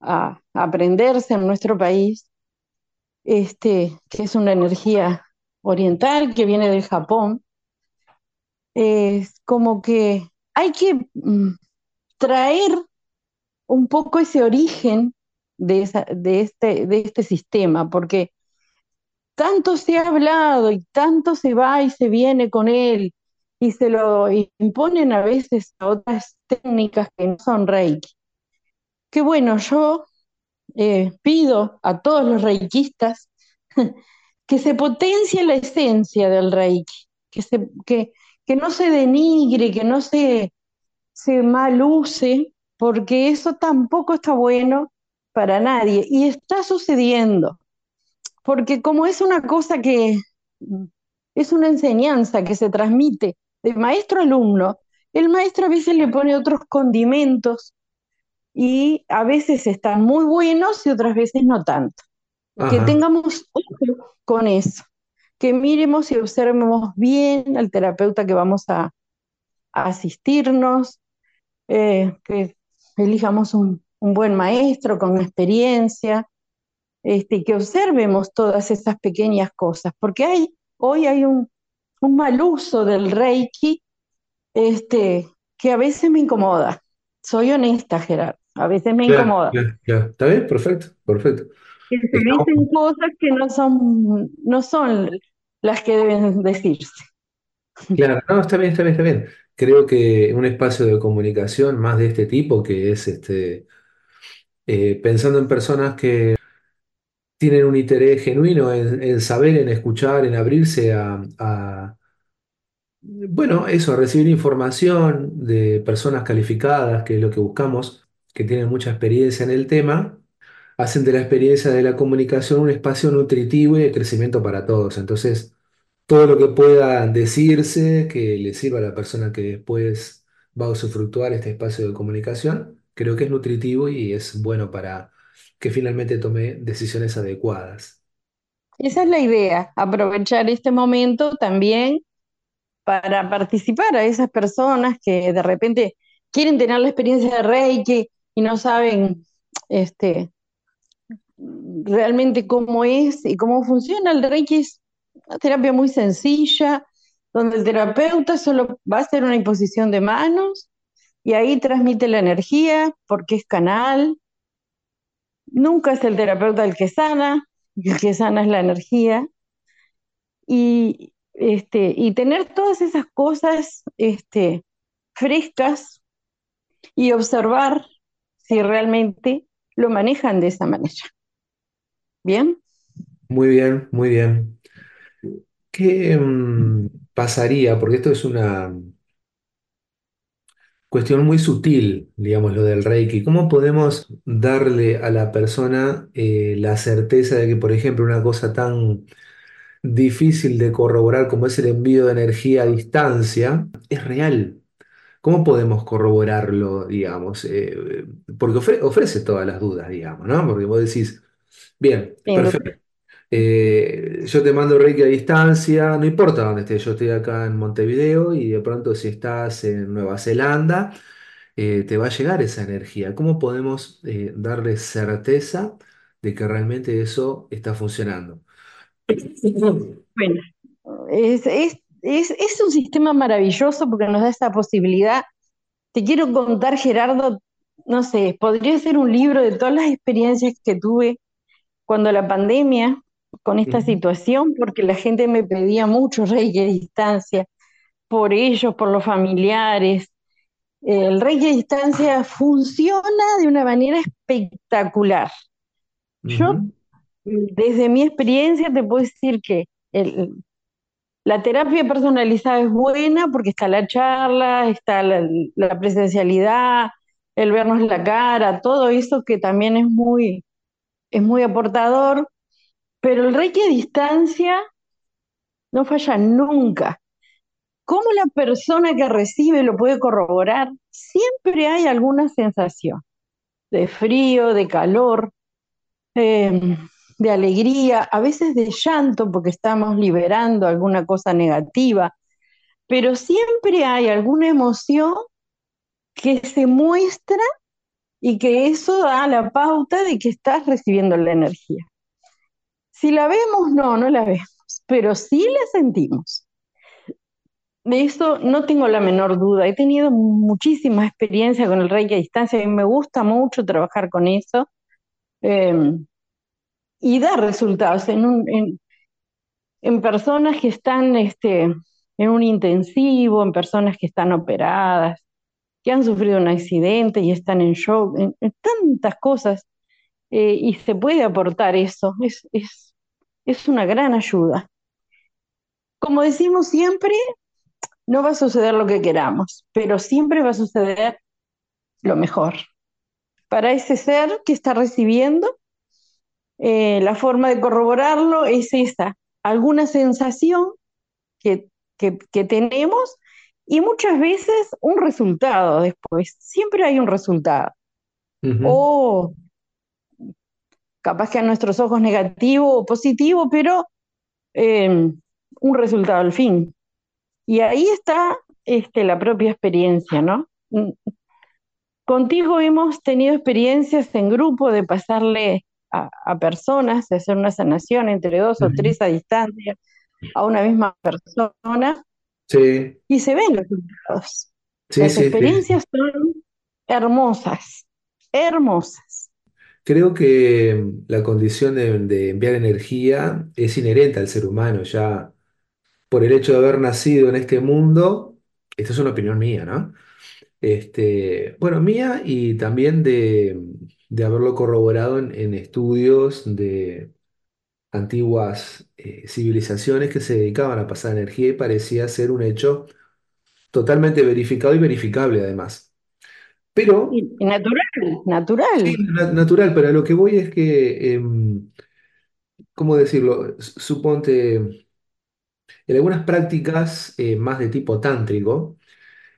[0.00, 2.30] a, aprenderse en nuestro país,
[3.24, 5.24] este, que es una energía
[5.62, 7.42] oriental que viene del Japón,
[8.74, 11.54] es como que hay que mm,
[12.18, 12.72] traer
[13.66, 15.14] un poco ese origen
[15.58, 16.04] este,
[16.86, 18.32] de este sistema, porque
[19.34, 23.12] tanto se ha hablado y tanto se va y se viene con él
[23.60, 28.10] y se lo imponen a veces a otras técnicas que no son Reiki.
[29.10, 30.04] Que bueno, yo
[30.76, 33.30] eh, pido a todos los reikistas
[34.46, 36.94] que se potencie la esencia del Reiki,
[37.30, 38.12] que, se, que,
[38.46, 40.52] que no se denigre, que no se,
[41.12, 44.92] se maluse, porque eso tampoco está bueno
[45.32, 46.06] para nadie.
[46.08, 47.58] Y está sucediendo
[48.44, 50.18] porque como es una cosa que
[51.34, 54.78] es una enseñanza que se transmite de maestro a alumno,
[55.12, 57.74] el maestro a veces le pone otros condimentos
[58.52, 62.04] y a veces están muy buenos y otras veces no tanto.
[62.70, 64.84] Que tengamos ojo con eso,
[65.38, 68.92] que miremos y observemos bien al terapeuta que vamos a,
[69.72, 71.00] a asistirnos,
[71.66, 72.56] eh, que
[72.96, 76.28] elijamos un, un buen maestro con experiencia,
[77.02, 81.50] este, que observemos todas esas pequeñas cosas, porque hay, hoy hay un,
[82.04, 83.82] un mal uso del Reiki
[84.54, 86.82] este, que a veces me incomoda.
[87.22, 89.50] Soy honesta, Gerardo, a veces me Claro, incomoda.
[89.50, 90.06] claro, claro.
[90.10, 90.46] ¿Está bien?
[90.46, 91.44] Perfecto, perfecto.
[91.88, 95.10] Que se Estamos, dicen cosas que no son, no son
[95.62, 97.04] las que deben decirse.
[97.94, 99.28] claro, no, está bien, está bien, está bien.
[99.56, 103.66] Creo que un espacio de comunicación más de este tipo, que es este,
[104.66, 106.36] eh, pensando en personas que
[107.50, 111.96] tienen un interés genuino en, saber, en escuchar, en abrirse a, a,
[113.02, 118.08] bueno, eso, a recibir información de personas calificadas, que es lo que buscamos.
[118.34, 120.18] que tienen mucha experiencia en el tema,
[120.78, 124.98] hacen de la experiencia de la comunicación un espacio nutritivo y de crecimiento para todos.
[124.98, 125.54] Entonces,
[126.06, 130.26] todo lo que pueda decirse que le sirva a la persona que después
[130.60, 135.12] va a usufructuar este espacio de comunicación, creo que es nutritivo y es bueno para
[135.58, 138.02] que finalmente tome decisiones adecuadas.
[138.78, 142.00] Esa es la idea, aprovechar este momento también
[142.84, 145.96] para participar a esas personas que de repente
[146.30, 149.24] quieren tener la experiencia de Reiki y no saben
[149.68, 150.30] este,
[151.36, 154.12] realmente cómo es y cómo funciona.
[154.12, 154.80] El Reiki es
[155.26, 156.84] una terapia muy sencilla,
[157.32, 160.68] donde el terapeuta solo va a hacer una imposición de manos
[161.22, 164.18] y ahí transmite la energía porque es canal.
[165.54, 169.24] Nunca es el terapeuta el que sana, el que sana es la energía.
[170.48, 174.64] Y, este, y tener todas esas cosas este,
[175.14, 176.02] frescas
[176.96, 177.86] y observar
[178.36, 180.92] si realmente lo manejan de esa manera.
[182.24, 182.58] ¿Bien?
[183.28, 184.58] Muy bien, muy bien.
[185.70, 187.78] ¿Qué mm, pasaría?
[187.78, 188.74] Porque esto es una
[190.94, 193.24] cuestión muy sutil, digamos, lo del Reiki.
[193.24, 198.52] ¿Cómo podemos darle a la persona eh, la certeza de que, por ejemplo, una cosa
[198.52, 199.04] tan
[199.82, 204.60] difícil de corroborar como es el envío de energía a distancia es real?
[205.22, 207.44] ¿Cómo podemos corroborarlo, digamos?
[207.46, 208.06] Eh,
[208.38, 210.46] porque ofre- ofrece todas las dudas, digamos, ¿no?
[210.48, 211.22] Porque vos decís,
[211.80, 212.83] bien, perfecto.
[213.30, 217.56] Eh, yo te mando Reiki a distancia, no importa dónde estés, yo estoy acá en
[217.56, 220.92] Montevideo y de pronto si estás en Nueva Zelanda,
[221.56, 223.14] eh, te va a llegar esa energía.
[223.14, 225.76] ¿Cómo podemos eh, darle certeza
[226.22, 228.40] de que realmente eso está funcionando?
[230.16, 230.40] Bueno,
[231.10, 235.22] es, es, es, es un sistema maravilloso porque nos da esta posibilidad.
[235.92, 237.40] Te quiero contar, Gerardo,
[237.86, 241.20] no sé, podría ser un libro de todas las experiencias que tuve
[241.84, 243.02] cuando la pandemia,
[243.44, 246.26] con esta situación, porque la gente me pedía mucho
[246.62, 247.46] a distancia,
[248.08, 250.08] por ellos, por los familiares.
[250.82, 253.02] El a distancia funciona
[253.40, 255.30] de una manera espectacular.
[256.26, 256.60] Yo,
[257.24, 260.34] desde mi experiencia, te puedo decir que el,
[261.24, 265.26] la terapia personalizada es buena porque está la charla, está la,
[265.56, 266.88] la presencialidad,
[267.36, 270.44] el vernos la cara, todo eso que también es muy,
[271.10, 272.28] es muy aportador,
[273.04, 274.56] pero el Reiki a distancia
[275.72, 277.02] no falla nunca.
[277.84, 280.70] ¿Cómo la persona que recibe lo puede corroborar?
[280.88, 283.02] Siempre hay alguna sensación
[283.70, 285.32] de frío, de calor,
[286.14, 286.78] eh,
[287.18, 292.14] de alegría, a veces de llanto porque estamos liberando alguna cosa negativa,
[292.86, 295.12] pero siempre hay alguna emoción
[296.14, 297.44] que se muestra
[298.22, 301.84] y que eso da la pauta de que estás recibiendo la energía.
[302.94, 306.46] Si la vemos, no, no la vemos, pero sí la sentimos.
[307.84, 309.66] De eso no tengo la menor duda.
[309.66, 314.28] He tenido muchísima experiencia con el Reiki a distancia y me gusta mucho trabajar con
[314.28, 314.68] eso
[315.42, 315.92] eh,
[317.00, 318.78] y dar resultados en,
[319.82, 321.74] en, personas que están este,
[322.18, 325.20] en un intensivo, en personas que están operadas,
[325.82, 329.66] que han sufrido un accidente y están en shock, en tantas cosas,
[330.36, 332.92] eh, y se puede aportar eso, es, es,
[333.44, 334.68] es una gran ayuda.
[336.00, 337.14] Como decimos siempre,
[338.08, 341.20] no va a suceder lo que queramos, pero siempre va a suceder
[342.02, 342.54] lo mejor.
[343.48, 345.56] Para ese ser que está recibiendo,
[346.58, 350.72] eh, la forma de corroborarlo es esa, alguna sensación
[351.38, 353.18] que, que, que tenemos
[353.66, 356.34] y muchas veces un resultado después.
[356.40, 357.70] Siempre hay un resultado.
[358.64, 359.32] O
[361.04, 363.86] capaz que a nuestros ojos negativo o positivo, pero
[364.54, 364.88] eh,
[365.60, 366.74] un resultado al fin.
[367.46, 370.48] Y ahí está este, la propia experiencia, ¿no?
[370.70, 370.92] Mm,
[372.06, 378.08] Contigo hemos tenido experiencias en grupo de pasarle a, a personas, de hacer una sanación
[378.08, 379.74] entre dos o tres a distancia
[380.34, 382.04] a una misma persona
[382.46, 384.52] Sí, y se ven los resultados.
[384.90, 385.22] sí, Las sí.
[385.22, 386.34] experiencias son
[386.86, 387.86] hermosas,
[388.32, 389.03] hermosas.
[389.84, 395.32] Creo que mm, la condición de, enviar energía es inherente al ser humano, ya
[396.08, 398.38] por el hecho de haber nacido en este mundo,
[398.76, 399.94] esta es una opinión mía, ¿no?
[400.60, 403.60] Este, bueno, mía y también de,
[404.10, 407.12] de haberlo corroborado en, en estudios de
[407.92, 412.86] antiguas eh, civilizaciones que se dedicaban a pasar energía y parecía ser un hecho
[413.72, 415.93] totalmente verificado y verificable además.
[416.74, 418.22] Pero, y natural,
[418.72, 418.96] sí, natural.
[418.98, 421.70] na- natural, pero a lo que voy es que, em,
[422.74, 423.56] ¿cómo decirlo?
[423.60, 424.86] Suponte,
[425.86, 428.78] en algunas prácticas eh, más de tipo tántrico,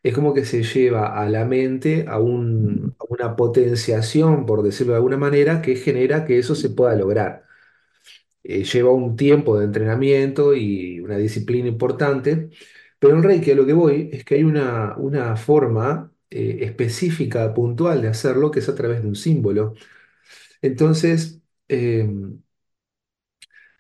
[0.02, 4.92] es como que se lleva a la mente a, un- a una potenciación, por decirlo
[4.94, 7.44] de alguna manera, que genera que eso se pueda lograr.
[8.42, 12.50] eh, lleva un tiempo de entrenamiento y una disciplina importante,
[12.98, 17.52] pero en Reiki a lo que voy es que hay una, una forma eh, específica,
[17.54, 19.74] puntual de hacerlo, que es a través de un símbolo.
[20.62, 22.08] Entonces, eh,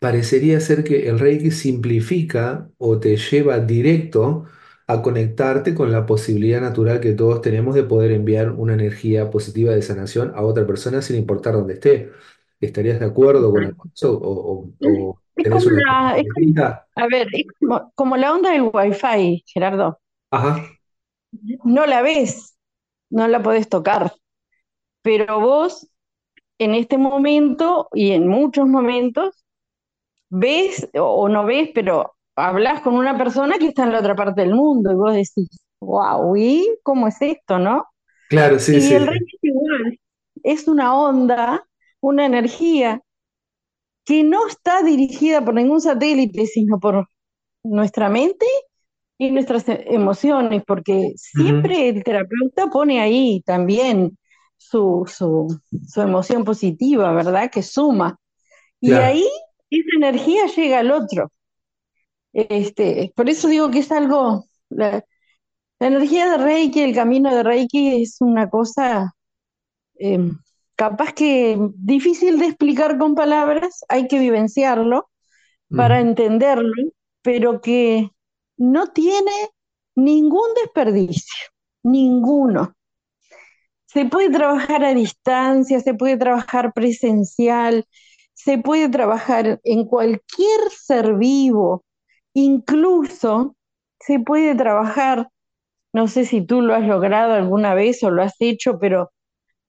[0.00, 4.44] parecería ser que el Reiki simplifica o te lleva directo
[4.86, 9.72] a conectarte con la posibilidad natural que todos tenemos de poder enviar una energía positiva
[9.74, 12.12] de sanación a otra persona sin importar dónde esté.
[12.60, 16.46] ¿Estarías de acuerdo con eso o, o- Es, como una la, es como,
[16.96, 19.98] a ver, es como, como la onda del Wi-Fi, Gerardo.
[20.30, 20.75] Ajá,
[21.64, 22.56] No la ves,
[23.10, 24.12] no la podés tocar,
[25.02, 25.88] pero vos
[26.58, 29.44] en este momento y en muchos momentos
[30.28, 34.42] ves o no ves, pero hablas con una persona que está en la otra parte
[34.42, 35.48] del mundo y vos decís,
[35.80, 37.86] wow, ¿y cómo es esto, no?
[38.28, 40.00] claro, sí, Y sí, el es igual,
[40.42, 41.66] es una onda,
[42.00, 43.02] una energía
[44.04, 47.08] que no está dirigida por ningún satélite, sino por
[47.64, 48.46] nuestra mente
[49.18, 54.18] y nuestras emociones, porque siempre el terapeuta pone ahí también
[54.58, 55.48] su, su,
[55.88, 57.50] su emoción positiva, ¿verdad?
[57.50, 58.18] Que suma.
[58.80, 59.24] Y ahí
[59.70, 61.32] esa energía llega al otro.
[62.32, 65.04] Este, por eso digo que es algo, la,
[65.80, 69.14] la energía de Reiki, el camino de Reiki es una cosa
[69.98, 70.18] eh,
[70.76, 75.10] capaz que difícil de explicar con palabras, hay que vivenciarlo
[75.74, 76.72] para entenderlo,
[77.22, 78.10] pero que
[78.56, 79.32] no tiene
[79.94, 81.48] ningún desperdicio,
[81.82, 82.74] ninguno.
[83.86, 87.86] Se puede trabajar a distancia, se puede trabajar presencial,
[88.34, 91.84] se puede trabajar en cualquier ser vivo,
[92.34, 93.56] incluso
[94.00, 95.28] se puede trabajar,
[95.92, 99.10] no sé si tú lo has logrado alguna vez o lo has hecho, pero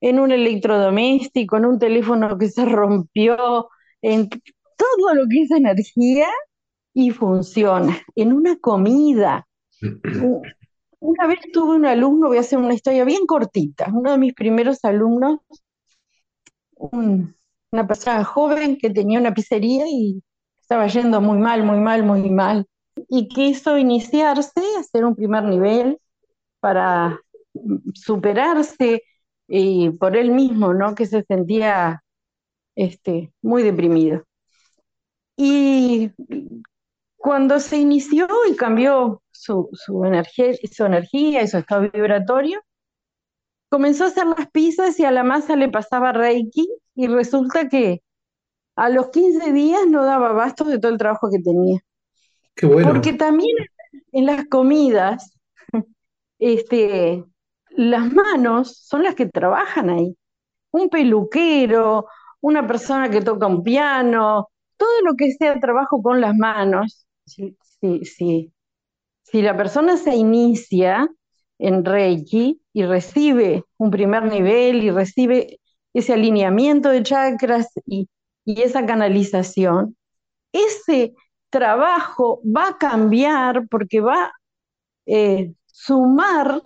[0.01, 3.69] en un electrodoméstico, en un teléfono que se rompió,
[4.01, 6.27] en todo lo que es energía
[6.97, 7.95] y funciona.
[8.15, 9.47] En una comida.
[10.99, 14.33] Una vez tuve un alumno, voy a hacer una historia bien cortita, uno de mis
[14.33, 15.41] primeros alumnos,
[16.75, 17.35] un-
[17.71, 20.23] una persona joven que tenía una pizzería y
[20.59, 22.65] estaba yendo muy mal, muy mal, muy mal,
[23.09, 25.99] y quiso iniciarse, hacer un primer nivel
[26.59, 27.19] para
[27.93, 29.03] superarse
[29.47, 30.95] y por él mismo, ¿no?
[30.95, 32.01] Que se sentía
[32.75, 34.23] este, muy deprimido.
[35.37, 36.11] Y
[37.17, 42.61] cuando se inició y cambió su, su energía, su energía y su estado vibratorio,
[43.69, 48.01] comenzó a hacer las pizzas y a la masa le pasaba Reiki y resulta que
[48.75, 51.79] a los 15 días no daba abasto de todo el trabajo que tenía.
[52.55, 52.89] Qué bueno.
[52.89, 53.55] Porque también
[54.11, 55.35] en las comidas,
[56.39, 57.25] este,
[57.69, 60.15] las manos son las que trabajan ahí.
[60.71, 62.05] Un peluquero,
[62.41, 67.57] una persona que toca un piano, todo lo que sea trabajo con las manos, si,
[67.81, 68.53] si, si
[69.23, 71.09] Si la persona se inicia
[71.59, 75.59] en Reiki y recibe un primer nivel y recibe
[75.93, 78.09] ese alineamiento de chakras y,
[78.45, 79.97] y esa canalización,
[80.53, 81.15] ese
[81.51, 84.33] trabajo va a cambiar porque va a
[85.07, 86.61] eh, sumar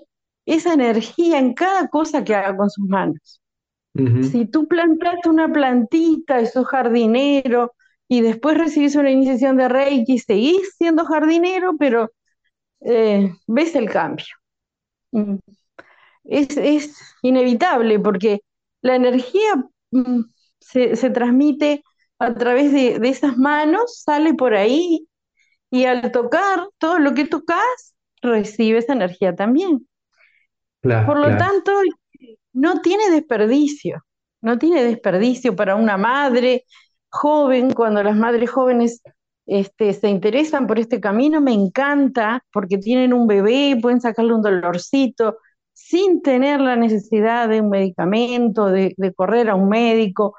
[0.45, 3.41] esa energía en cada cosa que haga con sus manos.
[4.19, 7.73] Si tú plantaste una plantita y sos jardinero
[8.11, 12.11] y después recibís una iniciación de Reiki, seguís siendo jardinero, pero
[12.81, 14.25] eh, ves el cambio.
[15.11, 15.37] Mm,
[16.25, 18.41] Es, es inevitable porque
[18.81, 19.55] la energía
[19.91, 20.21] mm,
[20.59, 21.83] se, se transmite
[22.19, 25.07] a través de, de esas manos, sale por ahí
[25.71, 29.87] y al tocar todo lo que tocas, recibes energía también.
[31.05, 31.37] Por lo claro.
[31.37, 31.71] tanto,
[32.53, 34.05] no tiene desperdicio,
[34.41, 36.65] no tiene desperdicio para una madre
[37.11, 39.01] joven, cuando las madres jóvenes
[39.45, 44.41] este, se interesan por este camino, me encanta porque tienen un bebé, pueden sacarle un
[44.41, 45.37] dolorcito
[45.73, 50.35] sin tener la necesidad de un medicamento, de, de correr a un médico.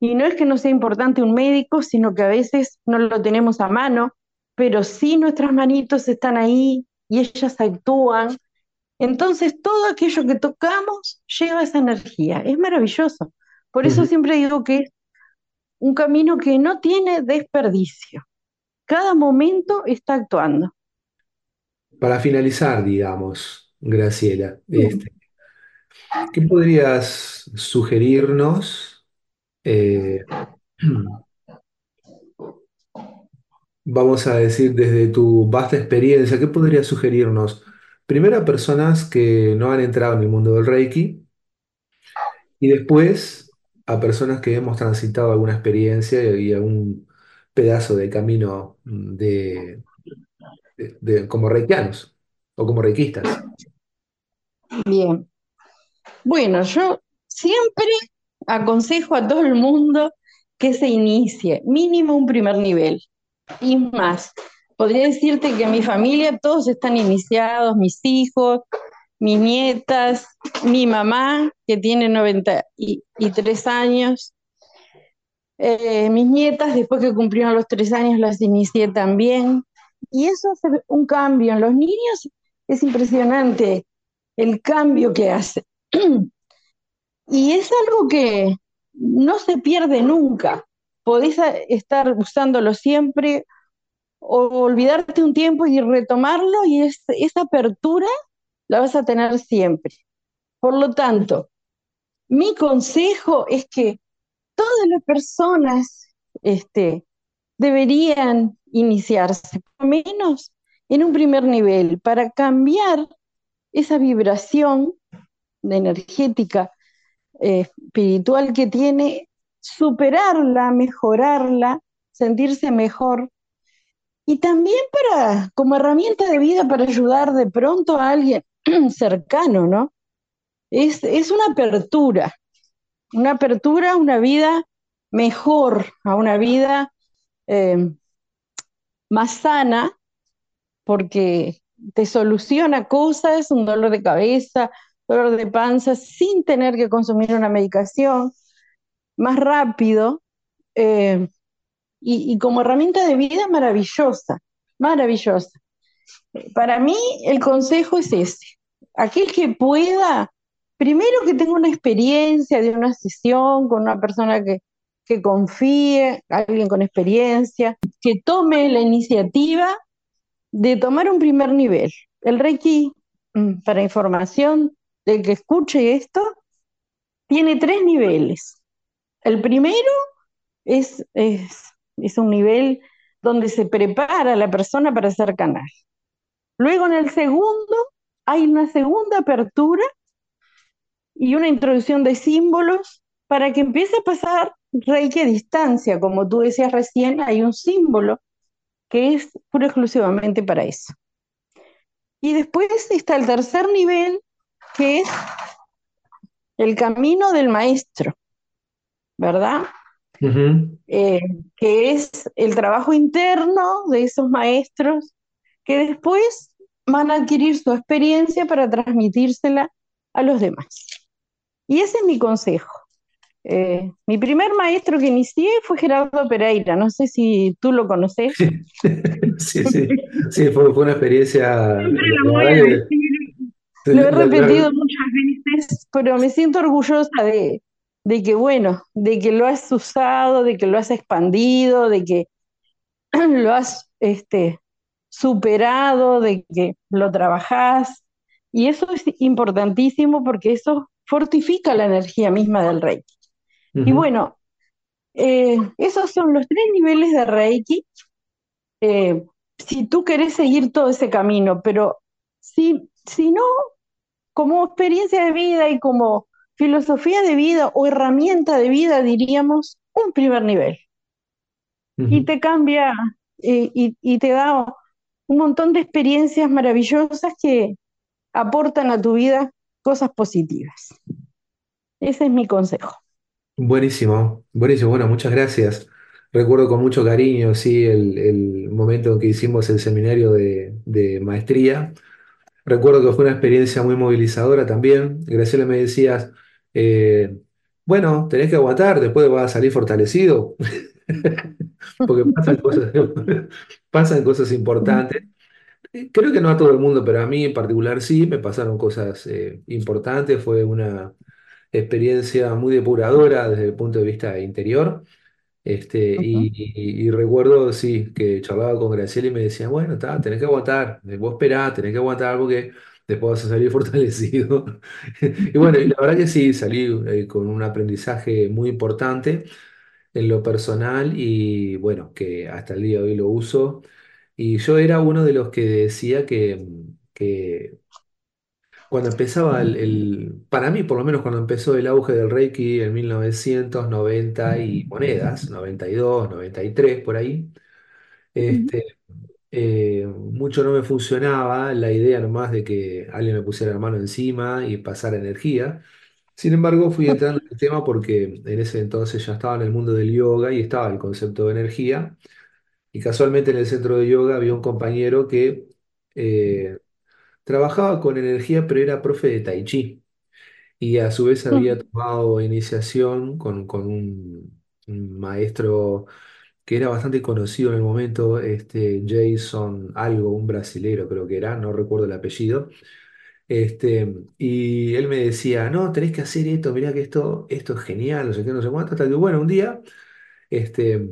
[0.00, 3.22] Y no es que no sea importante un médico, sino que a veces no lo
[3.22, 4.12] tenemos a mano,
[4.54, 8.36] pero sí nuestras manitos están ahí y ellas actúan
[8.98, 12.38] entonces, todo aquello que tocamos lleva esa energía.
[12.38, 13.32] Es maravilloso.
[13.70, 14.90] Por eso siempre digo que es
[15.84, 18.22] un camino que no tiene desperdicio.
[18.86, 20.74] Cada momento está actuando.
[22.00, 25.12] Para finalizar, digamos, Graciela, este,
[26.32, 29.06] ¿Qué podrías sugerirnos?
[29.62, 30.24] eh,
[33.84, 37.62] vamos a decir, desde tu vasta experiencia, ¿qué podrías sugerirnos?
[38.06, 41.26] Primero a personas que no han entrado en el mundo del Reiki
[42.60, 43.43] y después
[43.86, 47.06] a personas que hemos transitado alguna experiencia y algún
[47.52, 49.82] pedazo de camino mm, de,
[51.28, 52.16] como reikianos
[52.56, 53.24] o como reikistas.
[54.86, 55.28] Bien.
[56.24, 57.86] Bueno, yo siempre
[58.46, 60.12] aconsejo a todo el mundo
[60.58, 63.02] que se inicie, mínimo un primer nivel.
[63.60, 64.32] Y más,
[64.76, 68.60] podría decirte que mi familia todos están iniciados, mis hijos,
[69.24, 70.26] mis nietas,
[70.64, 74.34] mi mamá, que tiene 93 años,
[75.58, 79.64] eh, mis nietas, después que cumplieron los tres años, las inicié también.
[80.10, 81.52] Y eso hace un cambio.
[81.52, 82.28] En los niños
[82.68, 83.86] es impresionante
[84.36, 85.62] el cambio que hace.
[87.26, 88.56] Y es algo que
[88.94, 90.64] no se pierde nunca.
[91.04, 91.36] Podés
[91.68, 93.44] estar usándolo siempre
[94.20, 98.08] o olvidarte un tiempo y retomarlo y es- esa apertura
[98.68, 99.94] la vas a tener siempre.
[100.60, 101.50] Por lo tanto,
[102.28, 104.00] mi consejo es que
[104.54, 106.08] todas las personas
[106.42, 107.04] este,
[107.58, 110.52] deberían iniciarse, por menos
[110.88, 113.08] en un primer nivel, para cambiar
[113.72, 114.94] esa vibración
[115.62, 116.70] energética
[117.40, 119.28] eh, espiritual que tiene,
[119.60, 121.80] superarla, mejorarla,
[122.12, 123.30] sentirse mejor.
[124.26, 128.42] Y también para, como herramienta de vida para ayudar de pronto a alguien
[128.90, 129.92] cercano, ¿no?
[130.70, 132.34] Es, es una apertura,
[133.14, 134.64] una apertura a una vida
[135.12, 136.92] mejor, a una vida
[137.48, 137.90] eh,
[139.10, 139.92] más sana,
[140.84, 141.60] porque
[141.94, 144.70] te soluciona cosas, un dolor de cabeza,
[145.08, 148.32] dolor de panza, sin tener que consumir una medicación,
[149.16, 150.22] más rápido,
[152.00, 154.38] y, y como herramienta de vida maravillosa,
[154.78, 155.60] maravillosa.
[156.54, 156.96] Para mí
[157.26, 158.46] el consejo es ese,
[158.94, 160.30] aquel que pueda,
[160.76, 164.60] primero que tenga una experiencia de una sesión con una persona que,
[165.04, 169.76] que confíe, alguien con experiencia, que tome la iniciativa
[170.52, 171.90] de tomar un primer nivel.
[172.22, 172.92] El Reiki,
[173.34, 176.20] mm, para información del que escuche esto,
[177.26, 178.62] tiene tres niveles.
[179.22, 179.74] El primero
[180.64, 181.64] es, es,
[181.96, 182.80] es un nivel
[183.22, 185.64] donde se prepara la persona para ser canal.
[186.58, 187.76] Luego en el segundo
[188.26, 189.82] hay una segunda apertura
[191.14, 196.00] y una introducción de símbolos para que empiece a pasar Reiki a distancia.
[196.00, 198.20] Como tú decías recién, hay un símbolo
[198.88, 200.92] que es puro exclusivamente para eso.
[202.20, 204.20] Y después está el tercer nivel,
[204.76, 205.08] que es
[206.56, 208.14] el camino del maestro,
[209.18, 209.66] ¿verdad?
[210.86, 211.20] Eh,
[211.56, 215.12] que es el trabajo interno de esos maestros
[215.64, 216.54] que después
[216.86, 219.70] van a adquirir su experiencia para transmitírsela
[220.12, 220.66] a los demás.
[221.66, 222.84] Y ese es mi consejo.
[223.46, 228.34] Eh, mi primer maestro que inicié fue Gerardo Pereira, no sé si tú lo conoces.
[229.36, 229.88] Sí, sí,
[230.30, 232.86] sí, fue, fue una experiencia, Siempre la lo decir,
[233.86, 235.06] lo he repetido muchas
[235.56, 237.60] veces, pero me siento orgullosa de,
[238.04, 242.26] de que, bueno, de que lo has usado, de que lo has expandido, de que
[243.12, 244.60] lo has este,
[245.18, 248.04] superado, de que lo trabajás.
[248.52, 253.14] Y eso es importantísimo porque eso fortifica la energía misma del Reiki.
[253.74, 254.38] Y bueno,
[255.14, 257.84] eh, esos son los tres niveles de Reiki.
[258.80, 259.24] Eh,
[259.58, 261.98] si tú querés seguir todo ese camino, pero
[262.40, 263.42] si, si no,
[264.32, 270.12] como experiencia de vida y como filosofía de vida o herramienta de vida, diríamos, un
[270.12, 270.78] primer nivel.
[271.96, 272.92] Y te cambia
[273.38, 274.74] y, y te da
[275.28, 277.76] un montón de experiencias maravillosas que
[278.34, 279.50] aportan a tu vida
[279.82, 280.90] cosas positivas.
[282.00, 282.94] Ese es mi consejo.
[283.56, 284.90] Buenísimo, buenísimo.
[284.90, 285.86] Bueno, muchas gracias.
[286.32, 291.20] Recuerdo con mucho cariño, sí, el, el momento en que hicimos el seminario de, de
[291.20, 291.94] maestría.
[292.64, 295.20] Recuerdo que fue una experiencia muy movilizadora también.
[295.26, 296.32] Graciela me decías,
[296.74, 297.38] eh,
[297.86, 300.56] bueno, tenés que aguantar, después vas a salir fortalecido,
[302.06, 302.92] porque pasan cosas,
[303.94, 305.24] pasan cosas importantes.
[305.92, 308.38] Eh, Creo que no a todo el mundo, pero a mí en particular sí, me
[308.38, 310.42] pasaron cosas eh, importantes.
[310.42, 311.14] Fue una
[311.72, 315.04] experiencia muy depuradora desde el punto de vista interior.
[315.64, 320.20] Este, y, y- y recuerdo, sí, que charlaba con Graciela y me decía, bueno, está,
[320.20, 322.72] tenés que aguantar, eh, vos esperá, tenés que aguantar porque
[323.08, 324.64] después vas a salir fortalecido.
[325.20, 329.44] Y bueno, y la verdad que sí, salí eh, con un aprendizaje muy importante
[330.14, 333.82] en lo personal y bueno, que hasta el día de hoy lo uso.
[334.36, 336.66] Y yo era uno de los que decía que,
[337.14, 337.78] que
[338.88, 342.80] cuando empezaba el, el- para mí por lo menos cuando empezó el auge del Reiki
[342.80, 347.50] en 1990 y monedas, 92, 93 por ahí,
[348.34, 348.84] este,
[349.52, 353.96] eh, mucho no me funcionaba la idea nomás de que alguien me pusiera la mano
[353.98, 355.82] encima y pasara energía.
[356.36, 359.70] Sin embargo, fui entrando en el tema porque en ese entonces ya estaba en el
[359.70, 362.16] mundo del yoga y estaba el concepto de energía.
[362.92, 365.68] Y casualmente en el centro de yoga había un compañero que
[366.14, 366.78] eh,
[367.44, 370.04] trabajaba con energía, pero era profe de Tai Chi.
[370.78, 376.06] Y a su vez había tomado iniciación con, con un, un maestro
[376.64, 381.56] que era bastante conocido en el momento, este Jason algo, un brasilero creo que era,
[381.58, 382.70] no recuerdo el apellido.
[383.48, 387.80] Este, y él me decía, no, tenés que hacer esto, mirá que esto, esto es
[387.80, 389.82] genial, no sé qué, no sé cuánto, hasta que bueno, un día
[390.50, 391.08] este,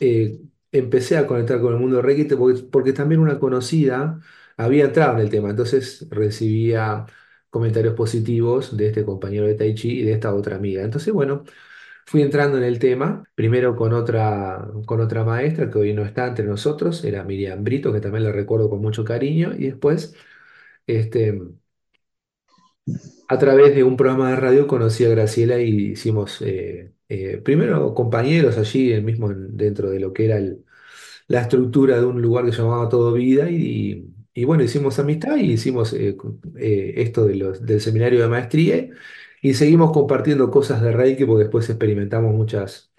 [0.00, 0.38] eh,
[0.72, 4.20] empecé a conectar con el mundo de Reiki porque, porque también una conocida
[4.56, 7.06] había entrado en el tema, entonces recibía
[7.50, 10.82] comentarios positivos de este compañero de Tai Chi y de esta otra amiga.
[10.82, 11.44] Entonces, bueno,
[12.06, 16.26] fui entrando en el tema, primero con otra, con otra maestra que hoy no está
[16.28, 20.14] entre nosotros, era Miriam Brito, que también la recuerdo con mucho cariño, y después...
[20.86, 21.32] Este,
[23.28, 27.94] a través de un programa de radio conocí a Graciela y hicimos eh, eh, primero
[27.94, 30.40] compañeros allí, el mismo en- dentro de lo que era
[31.28, 35.92] la estructura de un lugar que llamaba Todo Vida y, bueno, hicimos amistad y hicimos
[35.94, 36.16] eh,
[36.58, 38.88] eh, esto del seminario de maestría
[39.42, 42.92] y seguimos compartiendo cosas de Reiki porque después experimentamos muchas,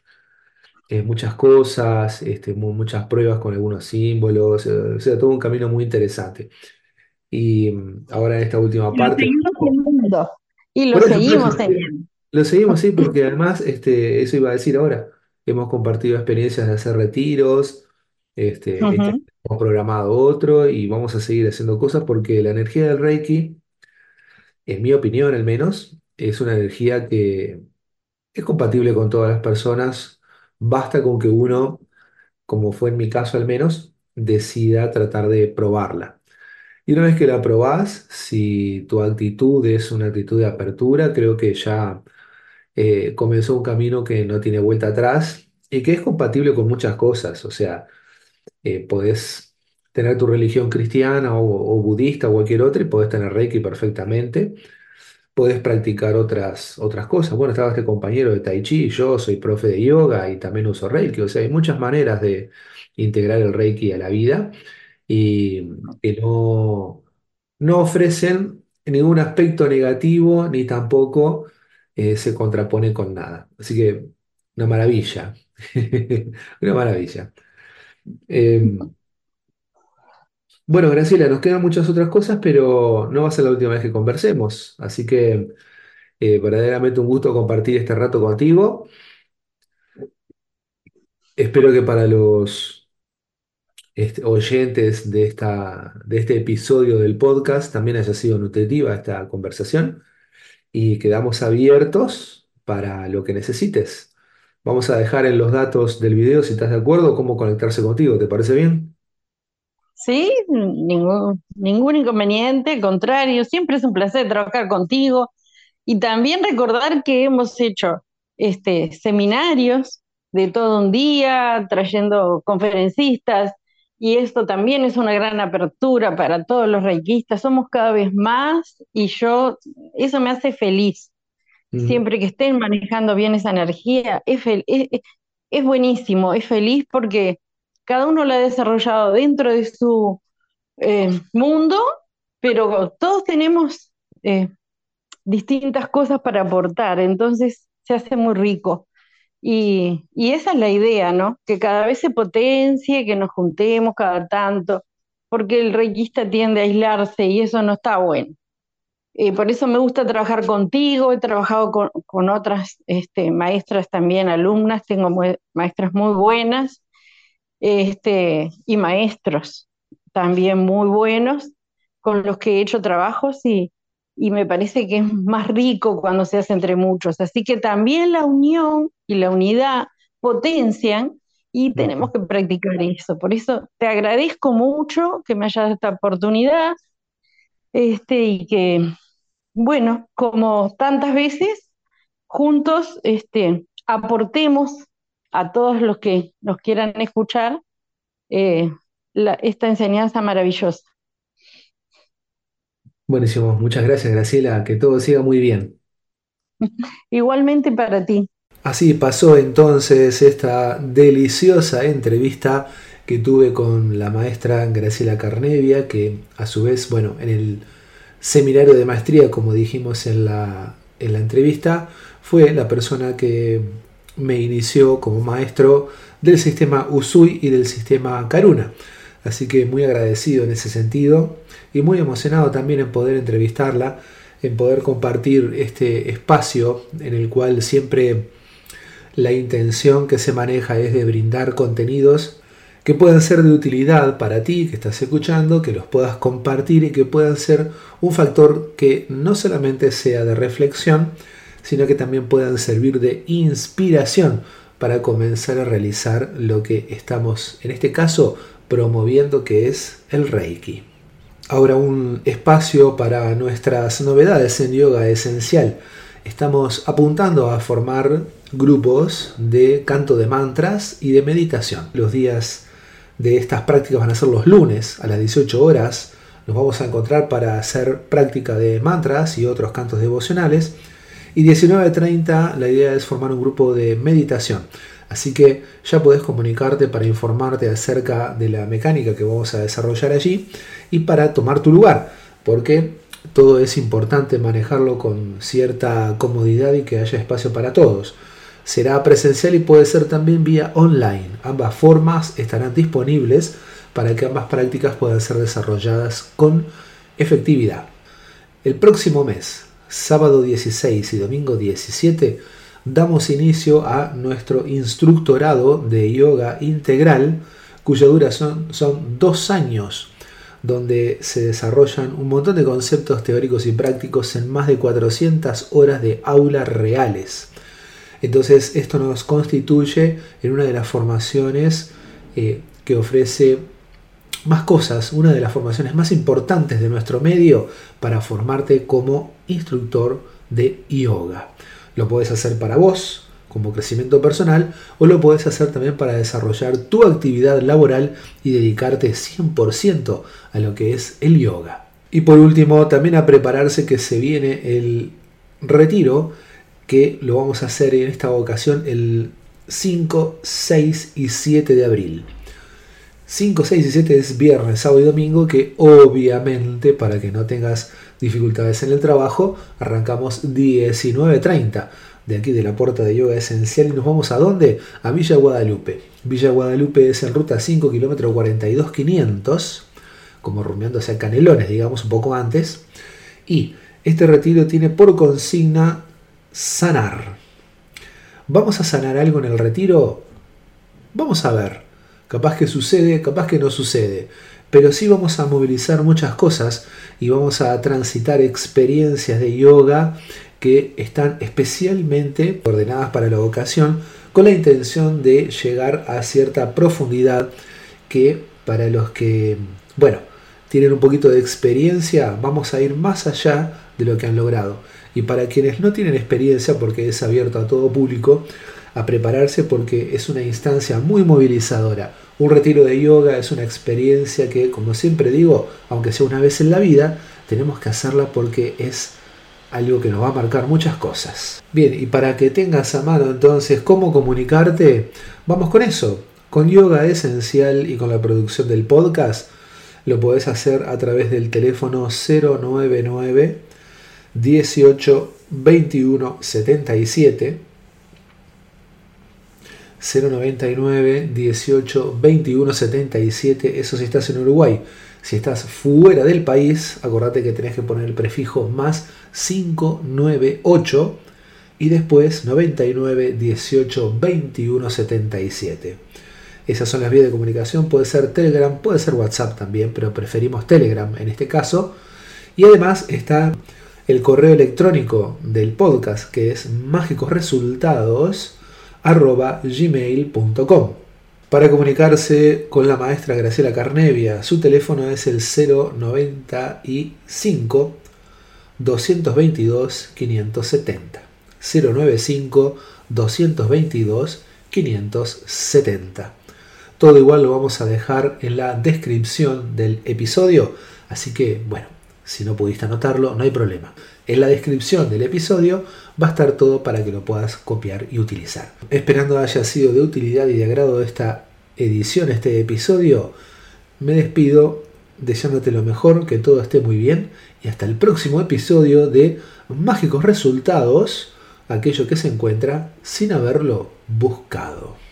[0.90, 5.40] eh, muchas cosas, este, mu- muchas pruebas con algunos símbolos, eh, o sea, todo un
[5.40, 6.50] camino muy interesante.
[7.36, 9.24] Y mm, ahora en esta última Y lo parte...
[9.24, 10.32] seguimos teniendo.
[10.76, 12.08] Y lo por seguimos teniendo.
[12.32, 15.10] Lo seguimos, sí, porque además, este, eso iba a decir ahora,
[15.46, 17.86] hemos compartido experiencias de hacer retiros,
[18.36, 22.98] este, este, hemos programado otro y vamos a seguir haciendo cosas porque la energía del
[23.00, 23.58] Reiki,
[24.66, 27.62] en mi opinión al menos, es una energía que
[28.34, 30.22] es compatible con todas las personas,
[30.60, 31.80] basta con que uno,
[32.46, 36.22] como fue en mi caso al menos, decida tratar de probarla.
[36.86, 41.38] Y una vez que la probás, si tu actitud es una actitud de apertura, creo
[41.38, 42.04] que ya
[42.76, 46.96] eh, comenzó un camino que no tiene vuelta atrás y que es compatible con muchas
[46.98, 47.46] cosas.
[47.46, 47.88] O sea,
[48.64, 49.56] eh, podés
[49.94, 54.56] tener tu religión cristiana o, budista o cualquier otra y podés tener Reiki perfectamente.
[55.34, 57.34] Podés practicar otras, otras cosas.
[57.38, 60.90] Bueno, estaba este compañero de Tai Chi, yo soy profe de yoga y también uso
[60.90, 61.22] Reiki.
[61.22, 62.52] O sea, hay muchas maneras de
[62.96, 64.52] integrar el Reiki a la vida
[65.08, 65.70] y
[66.02, 67.04] que no,
[67.60, 71.48] no ofrecen ningún aspecto negativo ni tampoco
[71.96, 73.50] eh, se contrapone con nada.
[73.60, 74.06] Así que
[74.56, 75.34] una maravilla,
[76.62, 77.34] una maravilla.
[78.28, 78.78] Eh,
[80.66, 83.82] bueno, Graciela, nos quedan muchas otras cosas, pero no va a ser la última vez
[83.82, 84.76] que conversemos.
[84.80, 85.50] Así que
[86.20, 88.88] eh, verdaderamente un gusto compartir este rato contigo.
[91.36, 92.83] Espero que para los
[93.96, 100.04] este, oyentes de esta, de este episodio del podcast también haya sido nutritiva esta conversación.
[100.72, 104.16] y quedamos abiertos para lo que necesites.
[104.64, 108.18] Vamos a dejar en los datos del video, si estás de acuerdo, cómo conectarse contigo.
[108.20, 108.96] ¿Te parece bien?
[109.94, 115.32] Sí, ningún, ningún inconveniente, al contrario, siempre es un placer trabajar contigo
[115.86, 118.04] y también recordar que hemos hecho
[118.38, 123.54] este, seminarios de todo un día, trayendo conferencistas,
[124.00, 127.42] y esto también es una gran apertura para todos los reikistas.
[127.42, 129.58] Somos cada vez más y yo,
[129.96, 131.12] eso me hace feliz.
[131.76, 134.64] Siempre que estén manejando bien esa energía, es, es,
[135.52, 137.40] es- buenísimo, es feliz porque
[137.86, 140.22] cada uno lo ha desarrollado dentro de su
[140.78, 141.78] eh, mundo,
[142.42, 144.50] pero todos tenemos eh,
[145.26, 148.88] distintas cosas para aportar, entonces se hace muy rico.
[149.46, 151.38] Y, y esa es la idea, ¿no?
[151.46, 154.84] Que cada vez se potencie, que nos juntemos cada tanto,
[155.30, 158.34] porque el reikista tiende a aislarse y eso no está bueno.
[159.16, 164.30] Eh, por eso me gusta trabajar contigo, he trabajado con, con otras este, maestras también,
[164.30, 166.84] alumnas, tengo mu- maestras muy buenas
[167.60, 169.70] este, y maestros
[170.12, 171.52] también muy buenos
[172.02, 173.72] con los que he hecho trabajos y,
[174.16, 177.20] y me parece que es más rico cuando se hace entre muchos.
[177.20, 179.88] Así que también la unión y la unidad
[180.20, 181.20] potencian
[181.52, 183.18] y tenemos que practicar eso.
[183.20, 186.74] Por eso te agradezco mucho que me hayas dado esta oportunidad
[187.74, 188.88] Este, y que,
[189.54, 191.72] bueno, como tantas veces,
[192.28, 194.72] juntos este, aportemos
[195.32, 197.62] a todos los que nos quieran escuchar
[198.30, 198.72] eh,
[199.16, 200.84] esta enseñanza maravillosa.
[203.08, 205.80] Buenísimo, muchas gracias Graciela, que todo siga muy bien.
[207.10, 208.30] Igualmente para ti.
[208.64, 212.68] Así pasó entonces esta deliciosa entrevista
[213.06, 217.60] que tuve con la maestra Graciela Carnevia, que a su vez, bueno, en el
[218.22, 221.90] seminario de maestría, como dijimos en la, en la entrevista,
[222.22, 223.60] fue la persona que
[224.16, 225.90] me inició como maestro
[226.22, 228.72] del sistema Usui y del sistema Karuna.
[229.26, 231.38] Así que muy agradecido en ese sentido
[231.74, 234.00] y muy emocionado también en poder entrevistarla,
[234.42, 238.30] en poder compartir este espacio en el cual siempre
[239.16, 242.38] la intención que se maneja es de brindar contenidos
[242.84, 246.92] que puedan ser de utilidad para ti que estás escuchando, que los puedas compartir y
[246.92, 251.12] que puedan ser un factor que no solamente sea de reflexión,
[251.62, 254.42] sino que también puedan servir de inspiración
[254.80, 258.36] para comenzar a realizar lo que estamos, en este caso,
[258.68, 260.84] promoviendo, que es el Reiki.
[261.48, 265.78] Ahora un espacio para nuestras novedades en yoga esencial.
[266.26, 271.88] Estamos apuntando a formar grupos de canto de mantras y de meditación.
[271.94, 272.66] Los días
[273.18, 276.14] de estas prácticas van a ser los lunes a las 18 horas.
[276.48, 280.76] Nos vamos a encontrar para hacer práctica de mantras y otros cantos devocionales.
[281.36, 284.62] Y 19.30 la idea es formar un grupo de meditación.
[285.10, 290.12] Así que ya puedes comunicarte para informarte acerca de la mecánica que vamos a desarrollar
[290.12, 290.50] allí
[290.92, 292.94] y para tomar tu lugar, porque
[293.34, 298.16] todo es importante manejarlo con cierta comodidad y que haya espacio para todos.
[298.64, 301.32] Será presencial y puede ser también vía online.
[301.44, 303.56] Ambas formas estarán disponibles
[303.94, 306.66] para que ambas prácticas puedan ser desarrolladas con
[307.18, 307.86] efectividad.
[308.64, 312.40] El próximo mes, sábado 16 y domingo 17,
[312.86, 317.42] damos inicio a nuestro instructorado de yoga integral,
[317.84, 320.10] cuya duración son dos años,
[320.64, 326.02] donde se desarrollan un montón de conceptos teóricos y prácticos en más de 400 horas
[326.02, 327.50] de aula reales.
[328.24, 331.92] Entonces esto nos constituye en una de las formaciones
[332.38, 333.60] eh, que ofrece
[334.46, 337.68] más cosas, una de las formaciones más importantes de nuestro medio
[338.00, 341.50] para formarte como instructor de yoga.
[341.98, 346.78] Lo puedes hacer para vos, como crecimiento personal, o lo puedes hacer también para desarrollar
[346.78, 351.88] tu actividad laboral y dedicarte 100% a lo que es el yoga.
[352.10, 355.12] Y por último, también a prepararse que se viene el
[355.62, 356.32] retiro,
[356.88, 359.32] que lo vamos a hacer en esta ocasión el
[359.68, 362.26] 5, 6 y 7 de abril.
[363.26, 367.92] 5, 6 y 7 es viernes, sábado y domingo, que obviamente para que no tengas
[368.20, 371.90] dificultades en el trabajo, arrancamos 19.30
[372.26, 374.80] de aquí de la puerta de yoga esencial y nos vamos a dónde?
[375.02, 376.02] A Villa Guadalupe.
[376.24, 379.86] Villa Guadalupe es en ruta 5 kilómetros 42 500,
[380.42, 382.86] como rumiando hacia Canelones, digamos, un poco antes.
[383.46, 386.06] Y este retiro tiene por consigna
[386.54, 387.36] sanar.
[388.48, 390.24] ¿Vamos a sanar algo en el retiro?
[391.14, 391.82] Vamos a ver.
[392.28, 394.30] Capaz que sucede, capaz que no sucede.
[394.70, 396.88] Pero sí vamos a movilizar muchas cosas
[397.20, 400.18] y vamos a transitar experiencias de yoga
[400.60, 404.02] que están especialmente ordenadas para la ocasión
[404.32, 407.50] con la intención de llegar a cierta profundidad
[408.10, 409.58] que para los que,
[409.96, 410.20] bueno,
[410.70, 414.80] tienen un poquito de experiencia, vamos a ir más allá de lo que han logrado.
[415.16, 418.46] Y para quienes no tienen experiencia, porque es abierto a todo público,
[418.96, 422.14] a prepararse porque es una instancia muy movilizadora.
[422.40, 426.62] Un retiro de yoga es una experiencia que, como siempre digo, aunque sea una vez
[426.62, 429.12] en la vida, tenemos que hacerla porque es
[429.72, 431.64] algo que nos va a marcar muchas cosas.
[431.72, 435.12] Bien, y para que tengas a mano entonces cómo comunicarte,
[435.48, 436.24] vamos con eso.
[436.50, 439.50] Con Yoga Esencial y con la producción del podcast,
[440.06, 443.73] lo podés hacer a través del teléfono 099
[444.34, 447.74] 18 21 77
[450.04, 454.82] 099 18 21 77, eso si estás en Uruguay.
[455.22, 461.20] Si estás fuera del país, acordate que tenés que poner el prefijo más 598
[461.80, 465.96] y después 99 18 21 77.
[466.68, 470.68] Esas son las vías de comunicación, puede ser Telegram, puede ser WhatsApp también, pero preferimos
[470.68, 471.96] Telegram en este caso.
[472.58, 473.54] Y además está
[474.08, 478.56] el correo electrónico del podcast que es mágicosresultados
[479.02, 480.92] arroba gmail.com.
[481.50, 487.98] Para comunicarse con la maestra Graciela Carnevia, su teléfono es el 095
[488.80, 491.22] 222 570.
[491.62, 492.76] 095
[493.10, 496.34] 222 570.
[496.98, 500.74] Todo igual lo vamos a dejar en la descripción del episodio,
[501.10, 501.86] así que bueno,
[502.26, 503.94] si no pudiste anotarlo, no hay problema.
[504.28, 505.84] En la descripción del episodio
[506.22, 508.74] va a estar todo para que lo puedas copiar y utilizar.
[508.90, 511.46] Esperando haya sido de utilidad y de agrado esta
[511.76, 513.34] edición, este episodio,
[514.00, 514.84] me despido
[515.18, 517.30] deseándote lo mejor, que todo esté muy bien
[517.64, 521.34] y hasta el próximo episodio de Mágicos Resultados,
[521.68, 525.03] aquello que se encuentra sin haberlo buscado.